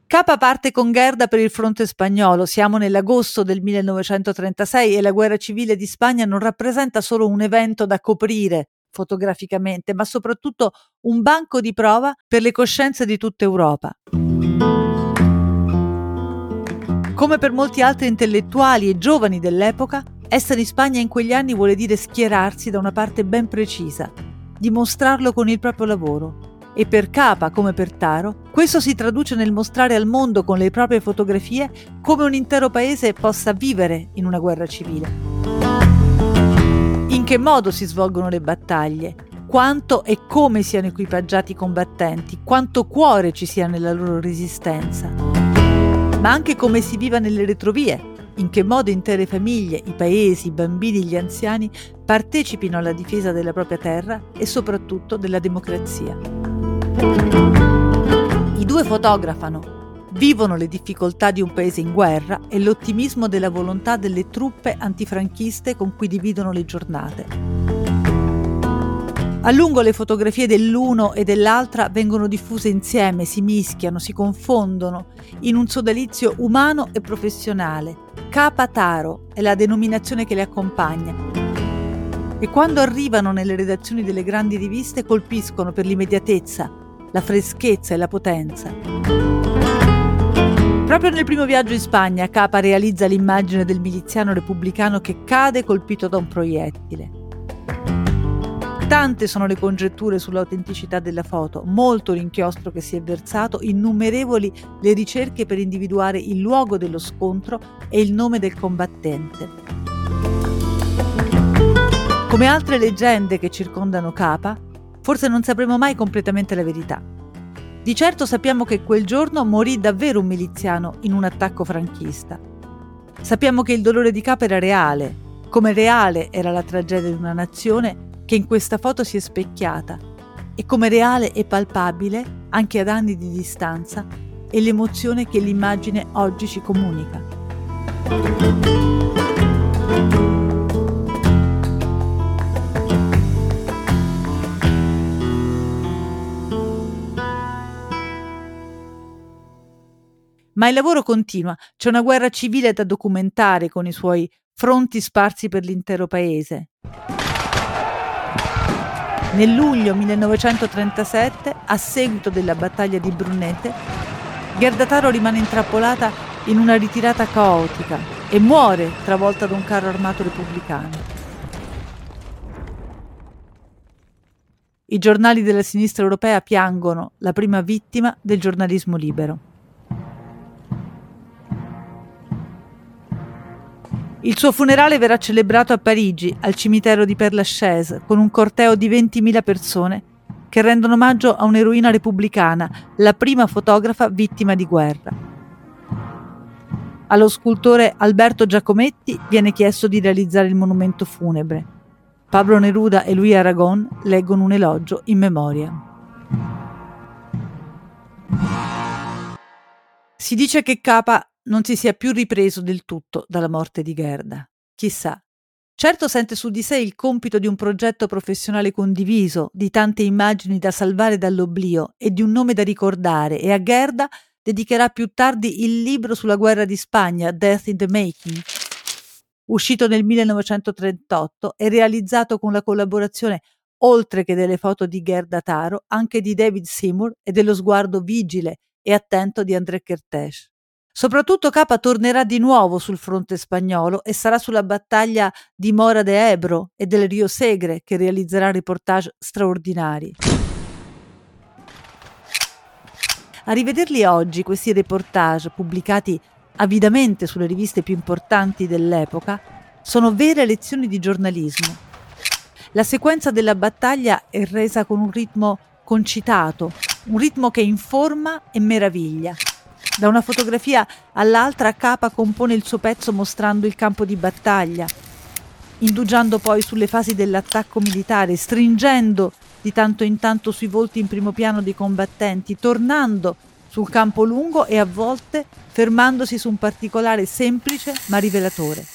Capa 0.08 0.38
parte 0.38 0.72
con 0.72 0.90
Gerda 0.90 1.28
per 1.28 1.38
il 1.38 1.50
fronte 1.50 1.86
spagnolo. 1.86 2.46
Siamo 2.46 2.78
nell'agosto 2.78 3.44
del 3.44 3.62
1936 3.62 4.96
e 4.96 5.02
la 5.02 5.12
guerra 5.12 5.36
civile 5.36 5.76
di 5.76 5.86
Spagna 5.86 6.24
non 6.24 6.40
rappresenta 6.40 7.00
solo 7.00 7.28
un 7.28 7.42
evento 7.42 7.86
da 7.86 8.00
coprire 8.00 8.70
fotograficamente, 8.98 9.94
ma 9.94 10.04
soprattutto 10.04 10.72
un 11.02 11.22
banco 11.22 11.60
di 11.60 11.72
prova 11.72 12.12
per 12.26 12.42
le 12.42 12.50
coscienze 12.50 13.06
di 13.06 13.16
tutta 13.16 13.44
Europa. 13.44 13.96
Come 17.14 17.38
per 17.38 17.52
molti 17.52 17.80
altri 17.80 18.08
intellettuali 18.08 18.88
e 18.88 18.98
giovani 18.98 19.38
dell'epoca, 19.38 20.02
essere 20.26 20.60
in 20.60 20.66
Spagna 20.66 21.00
in 21.00 21.06
quegli 21.06 21.32
anni 21.32 21.54
vuole 21.54 21.76
dire 21.76 21.94
schierarsi 21.94 22.70
da 22.70 22.80
una 22.80 22.90
parte 22.90 23.24
ben 23.24 23.46
precisa, 23.46 24.10
dimostrarlo 24.58 25.32
con 25.32 25.48
il 25.48 25.60
proprio 25.60 25.86
lavoro. 25.86 26.56
E 26.74 26.86
per 26.86 27.10
Capa, 27.10 27.50
come 27.50 27.72
per 27.72 27.92
Taro, 27.92 28.42
questo 28.50 28.80
si 28.80 28.94
traduce 28.96 29.36
nel 29.36 29.52
mostrare 29.52 29.94
al 29.94 30.06
mondo 30.06 30.42
con 30.42 30.58
le 30.58 30.70
proprie 30.70 31.00
fotografie 31.00 31.70
come 32.02 32.24
un 32.24 32.34
intero 32.34 32.68
paese 32.68 33.12
possa 33.12 33.52
vivere 33.52 34.10
in 34.14 34.26
una 34.26 34.38
guerra 34.38 34.66
civile 34.66 35.57
che 37.28 37.36
modo 37.36 37.70
si 37.70 37.84
svolgono 37.84 38.30
le 38.30 38.40
battaglie, 38.40 39.14
quanto 39.46 40.02
e 40.02 40.20
come 40.26 40.62
siano 40.62 40.86
equipaggiati 40.86 41.52
i 41.52 41.54
combattenti, 41.54 42.38
quanto 42.42 42.86
cuore 42.86 43.32
ci 43.32 43.44
sia 43.44 43.66
nella 43.66 43.92
loro 43.92 44.18
resistenza, 44.18 45.10
ma 45.10 46.30
anche 46.32 46.56
come 46.56 46.80
si 46.80 46.96
viva 46.96 47.18
nelle 47.18 47.44
retrovie, 47.44 48.32
in 48.36 48.48
che 48.48 48.62
modo 48.62 48.88
intere 48.88 49.26
famiglie, 49.26 49.82
i 49.84 49.92
paesi, 49.92 50.46
i 50.46 50.52
bambini, 50.52 51.04
gli 51.04 51.18
anziani 51.18 51.70
partecipino 52.02 52.78
alla 52.78 52.94
difesa 52.94 53.30
della 53.30 53.52
propria 53.52 53.76
terra 53.76 54.22
e 54.34 54.46
soprattutto 54.46 55.18
della 55.18 55.38
democrazia. 55.38 56.16
I 58.56 58.64
due 58.64 58.84
fotografano 58.84 59.77
vivono 60.18 60.56
le 60.56 60.66
difficoltà 60.66 61.30
di 61.30 61.40
un 61.40 61.52
paese 61.52 61.80
in 61.80 61.92
guerra 61.92 62.40
e 62.48 62.58
l'ottimismo 62.58 63.28
della 63.28 63.50
volontà 63.50 63.96
delle 63.96 64.28
truppe 64.28 64.76
antifranchiste 64.76 65.76
con 65.76 65.94
cui 65.96 66.08
dividono 66.08 66.50
le 66.50 66.64
giornate. 66.64 67.26
A 69.40 69.52
lungo 69.52 69.80
le 69.80 69.92
fotografie 69.92 70.48
dell'uno 70.48 71.14
e 71.14 71.22
dell'altra 71.22 71.88
vengono 71.88 72.26
diffuse 72.26 72.68
insieme, 72.68 73.24
si 73.24 73.40
mischiano, 73.40 74.00
si 74.00 74.12
confondono 74.12 75.06
in 75.40 75.54
un 75.54 75.68
sodalizio 75.68 76.34
umano 76.38 76.88
e 76.92 77.00
professionale. 77.00 77.96
Capataro 78.28 79.26
è 79.32 79.40
la 79.40 79.54
denominazione 79.54 80.26
che 80.26 80.34
le 80.34 80.42
accompagna. 80.42 81.14
E 82.40 82.50
quando 82.50 82.80
arrivano 82.80 83.30
nelle 83.30 83.54
redazioni 83.54 84.02
delle 84.02 84.24
grandi 84.24 84.56
riviste 84.56 85.04
colpiscono 85.04 85.72
per 85.72 85.86
l'immediatezza, 85.86 86.70
la 87.12 87.20
freschezza 87.20 87.94
e 87.94 87.96
la 87.96 88.08
potenza. 88.08 89.37
Proprio 90.88 91.10
nel 91.10 91.24
primo 91.24 91.44
viaggio 91.44 91.74
in 91.74 91.80
Spagna, 91.80 92.30
Capa 92.30 92.60
realizza 92.60 93.04
l'immagine 93.06 93.66
del 93.66 93.78
miliziano 93.78 94.32
repubblicano 94.32 95.02
che 95.02 95.22
cade 95.24 95.62
colpito 95.62 96.08
da 96.08 96.16
un 96.16 96.26
proiettile. 96.26 97.10
Tante 98.88 99.26
sono 99.26 99.44
le 99.44 99.58
congetture 99.58 100.18
sull'autenticità 100.18 100.98
della 100.98 101.22
foto, 101.22 101.62
molto 101.66 102.14
l'inchiostro 102.14 102.70
che 102.70 102.80
si 102.80 102.96
è 102.96 103.02
versato, 103.02 103.58
innumerevoli 103.60 104.50
le 104.80 104.92
ricerche 104.94 105.44
per 105.44 105.58
individuare 105.58 106.18
il 106.18 106.40
luogo 106.40 106.78
dello 106.78 106.98
scontro 106.98 107.60
e 107.90 108.00
il 108.00 108.14
nome 108.14 108.38
del 108.38 108.58
combattente. 108.58 109.48
Come 112.30 112.46
altre 112.46 112.78
leggende 112.78 113.38
che 113.38 113.50
circondano 113.50 114.10
Capa, 114.12 114.58
forse 115.02 115.28
non 115.28 115.42
sapremo 115.42 115.76
mai 115.76 115.94
completamente 115.94 116.54
la 116.54 116.64
verità. 116.64 117.16
Di 117.82 117.94
certo 117.94 118.26
sappiamo 118.26 118.64
che 118.64 118.82
quel 118.82 119.06
giorno 119.06 119.44
morì 119.44 119.80
davvero 119.80 120.20
un 120.20 120.26
miliziano 120.26 120.96
in 121.02 121.12
un 121.12 121.24
attacco 121.24 121.64
franchista. 121.64 122.38
Sappiamo 123.20 123.62
che 123.62 123.72
il 123.72 123.80
dolore 123.80 124.12
di 124.12 124.20
Capa 124.20 124.44
era 124.44 124.58
reale, 124.58 125.14
come 125.48 125.72
reale 125.72 126.30
era 126.30 126.50
la 126.50 126.62
tragedia 126.62 127.08
di 127.08 127.16
una 127.16 127.32
nazione 127.32 128.06
che 128.26 128.34
in 128.34 128.46
questa 128.46 128.76
foto 128.76 129.04
si 129.04 129.16
è 129.16 129.20
specchiata, 129.20 129.98
e 130.54 130.66
come 130.66 130.88
reale 130.88 131.32
e 131.32 131.44
palpabile, 131.44 132.46
anche 132.50 132.80
ad 132.80 132.88
anni 132.88 133.16
di 133.16 133.30
distanza, 133.30 134.06
è 134.50 134.58
l'emozione 134.60 135.26
che 135.26 135.38
l'immagine 135.38 136.04
oggi 136.12 136.46
ci 136.46 136.60
comunica. 136.60 137.22
Ma 150.58 150.66
il 150.66 150.74
lavoro 150.74 151.04
continua, 151.04 151.56
c'è 151.76 151.88
una 151.88 152.02
guerra 152.02 152.30
civile 152.30 152.72
da 152.72 152.82
documentare 152.82 153.68
con 153.68 153.86
i 153.86 153.92
suoi 153.92 154.28
fronti 154.54 155.00
sparsi 155.00 155.48
per 155.48 155.64
l'intero 155.64 156.08
paese. 156.08 156.70
Nel 159.34 159.54
luglio 159.54 159.94
1937, 159.94 161.54
a 161.64 161.76
seguito 161.76 162.28
della 162.28 162.56
battaglia 162.56 162.98
di 162.98 163.10
Brunete, 163.12 163.72
Gerdataro 164.58 165.10
rimane 165.10 165.38
intrappolata 165.38 166.10
in 166.46 166.58
una 166.58 166.74
ritirata 166.74 167.24
caotica 167.26 167.96
e 168.28 168.40
muore 168.40 168.90
travolta 169.04 169.46
da 169.46 169.54
un 169.54 169.62
carro 169.62 169.88
armato 169.88 170.24
repubblicano. 170.24 170.88
I 174.86 174.98
giornali 174.98 175.42
della 175.42 175.62
sinistra 175.62 176.02
europea 176.02 176.40
piangono 176.40 177.12
la 177.18 177.32
prima 177.32 177.60
vittima 177.60 178.16
del 178.20 178.40
giornalismo 178.40 178.96
libero. 178.96 179.47
Il 184.22 184.36
suo 184.36 184.50
funerale 184.50 184.98
verrà 184.98 185.16
celebrato 185.16 185.72
a 185.72 185.78
Parigi, 185.78 186.36
al 186.40 186.56
cimitero 186.56 187.04
di 187.04 187.14
Père 187.14 187.36
Lachaise, 187.36 188.02
con 188.04 188.18
un 188.18 188.30
corteo 188.32 188.74
di 188.74 188.88
20.000 188.88 189.42
persone 189.42 190.02
che 190.48 190.60
rendono 190.60 190.94
omaggio 190.94 191.36
a 191.36 191.44
un'eroina 191.44 191.90
repubblicana, 191.90 192.68
la 192.96 193.12
prima 193.12 193.46
fotografa 193.46 194.08
vittima 194.08 194.56
di 194.56 194.66
guerra. 194.66 195.12
Allo 197.06 197.28
scultore 197.28 197.94
Alberto 197.96 198.44
Giacometti 198.44 199.18
viene 199.28 199.52
chiesto 199.52 199.86
di 199.86 200.00
realizzare 200.00 200.48
il 200.48 200.56
monumento 200.56 201.04
funebre. 201.04 201.64
Pablo 202.28 202.58
Neruda 202.58 203.04
e 203.04 203.14
Louis 203.14 203.34
Aragon 203.34 203.88
leggono 204.02 204.42
un 204.42 204.52
elogio 204.52 205.02
in 205.04 205.18
memoria. 205.18 205.72
Si 210.16 210.34
dice 210.34 210.62
che 210.62 210.80
Capa 210.80 211.24
non 211.48 211.64
si 211.64 211.76
sia 211.76 211.92
più 211.92 212.12
ripreso 212.12 212.60
del 212.60 212.84
tutto 212.84 213.24
dalla 213.28 213.48
morte 213.48 213.82
di 213.82 213.94
Gerda. 213.94 214.48
Chissà. 214.74 215.20
Certo 215.74 216.08
sente 216.08 216.34
su 216.34 216.48
di 216.50 216.62
sé 216.62 216.76
il 216.78 216.94
compito 216.94 217.38
di 217.38 217.46
un 217.46 217.54
progetto 217.54 218.06
professionale 218.06 218.72
condiviso, 218.72 219.50
di 219.52 219.70
tante 219.70 220.02
immagini 220.02 220.58
da 220.58 220.72
salvare 220.72 221.18
dall'oblio 221.18 221.94
e 221.96 222.10
di 222.10 222.20
un 222.20 222.32
nome 222.32 222.52
da 222.52 222.64
ricordare 222.64 223.40
e 223.40 223.52
a 223.52 223.62
Gerda 223.62 224.08
dedicherà 224.42 224.88
più 224.88 225.12
tardi 225.14 225.62
il 225.62 225.82
libro 225.82 226.14
sulla 226.14 226.36
guerra 226.36 226.64
di 226.64 226.76
Spagna, 226.76 227.30
Death 227.30 227.68
in 227.68 227.76
the 227.76 227.86
Making, 227.88 228.40
uscito 229.50 229.86
nel 229.86 230.04
1938 230.04 231.54
e 231.56 231.68
realizzato 231.68 232.38
con 232.38 232.52
la 232.52 232.62
collaborazione, 232.62 233.42
oltre 233.84 234.24
che 234.24 234.34
delle 234.34 234.56
foto 234.56 234.84
di 234.86 235.00
Gerda 235.00 235.40
Taro, 235.40 235.84
anche 235.88 236.20
di 236.20 236.34
David 236.34 236.64
Seymour 236.64 237.12
e 237.22 237.30
dello 237.30 237.54
sguardo 237.54 238.00
vigile 238.00 238.56
e 238.82 238.92
attento 238.92 239.44
di 239.44 239.54
André 239.54 239.82
Kertész. 239.82 240.50
Soprattutto 240.98 241.50
Capa 241.50 241.78
tornerà 241.78 242.24
di 242.24 242.40
nuovo 242.40 242.80
sul 242.80 242.98
fronte 242.98 243.36
spagnolo 243.36 244.02
e 244.02 244.12
sarà 244.12 244.36
sulla 244.36 244.64
battaglia 244.64 245.32
di 245.54 245.70
Mora 245.70 246.02
de 246.02 246.30
Ebro 246.30 246.70
e 246.74 246.86
del 246.86 247.08
Rio 247.08 247.28
Segre 247.28 247.82
che 247.84 247.96
realizzerà 247.96 248.50
reportage 248.50 249.14
straordinari. 249.16 250.12
A 253.44 253.52
rivederli 253.52 254.02
oggi, 254.02 254.42
questi 254.42 254.72
reportage 254.72 255.52
pubblicati 255.54 256.20
avidamente 256.56 257.28
sulle 257.28 257.46
riviste 257.46 257.82
più 257.82 257.94
importanti 257.94 258.66
dell'epoca, 258.66 259.40
sono 259.82 260.12
vere 260.12 260.46
lezioni 260.46 260.88
di 260.88 260.98
giornalismo. 260.98 261.76
La 262.72 262.82
sequenza 262.82 263.30
della 263.30 263.54
battaglia 263.54 264.24
è 264.30 264.44
resa 264.46 264.84
con 264.84 264.98
un 264.98 265.12
ritmo 265.12 265.60
concitato, 265.84 266.72
un 267.04 267.18
ritmo 267.18 267.52
che 267.52 267.60
informa 267.60 268.50
e 268.50 268.58
meraviglia. 268.58 269.36
Da 269.98 270.06
una 270.06 270.20
fotografia 270.20 270.86
all'altra 271.14 271.74
Capa 271.74 272.10
compone 272.10 272.54
il 272.54 272.64
suo 272.64 272.78
pezzo 272.78 273.12
mostrando 273.12 273.66
il 273.66 273.74
campo 273.74 274.04
di 274.04 274.14
battaglia, 274.14 274.86
indugiando 275.78 276.38
poi 276.38 276.62
sulle 276.62 276.86
fasi 276.86 277.16
dell'attacco 277.16 277.80
militare, 277.80 278.36
stringendo 278.36 279.32
di 279.60 279.72
tanto 279.72 280.04
in 280.04 280.20
tanto 280.20 280.52
sui 280.52 280.68
volti 280.68 281.00
in 281.00 281.08
primo 281.08 281.32
piano 281.32 281.62
dei 281.62 281.74
combattenti, 281.74 282.56
tornando 282.56 283.34
sul 283.66 283.90
campo 283.90 284.22
lungo 284.22 284.66
e 284.66 284.78
a 284.78 284.84
volte 284.84 285.44
fermandosi 285.66 286.38
su 286.38 286.48
un 286.48 286.58
particolare 286.58 287.26
semplice 287.26 287.92
ma 288.06 288.18
rivelatore. 288.18 288.86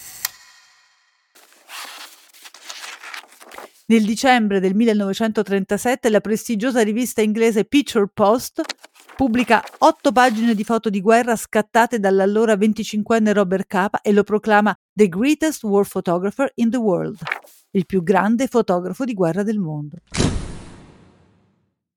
Nel 3.88 4.06
dicembre 4.06 4.62
del 4.62 4.74
1937 4.74 6.10
la 6.10 6.22
prestigiosa 6.22 6.82
rivista 6.82 7.22
inglese 7.22 7.66
Picture 7.66 8.08
Post 8.12 8.62
pubblica 9.16 9.64
otto 9.80 10.12
pagine 10.12 10.56
di 10.56 10.64
foto 10.64 10.90
di 10.90 11.00
guerra 11.00 11.36
scattate 11.36 12.00
dall'allora 12.00 12.56
25enne 12.56 13.32
Robert 13.34 13.68
Capa 13.68 14.02
e 14.02 14.12
lo 14.12 14.24
proclama 14.24 14.76
The 14.92 15.08
Greatest 15.08 15.64
War 15.64 15.88
Photographer 15.88 16.52
in 16.56 16.70
the 16.70 16.78
World, 16.78 17.20
il 17.72 17.86
più 17.86 18.02
grande 18.02 18.48
fotografo 18.48 19.06
di 19.06 19.14
guerra 19.14 19.44
del 19.44 19.60
mondo. 19.60 19.98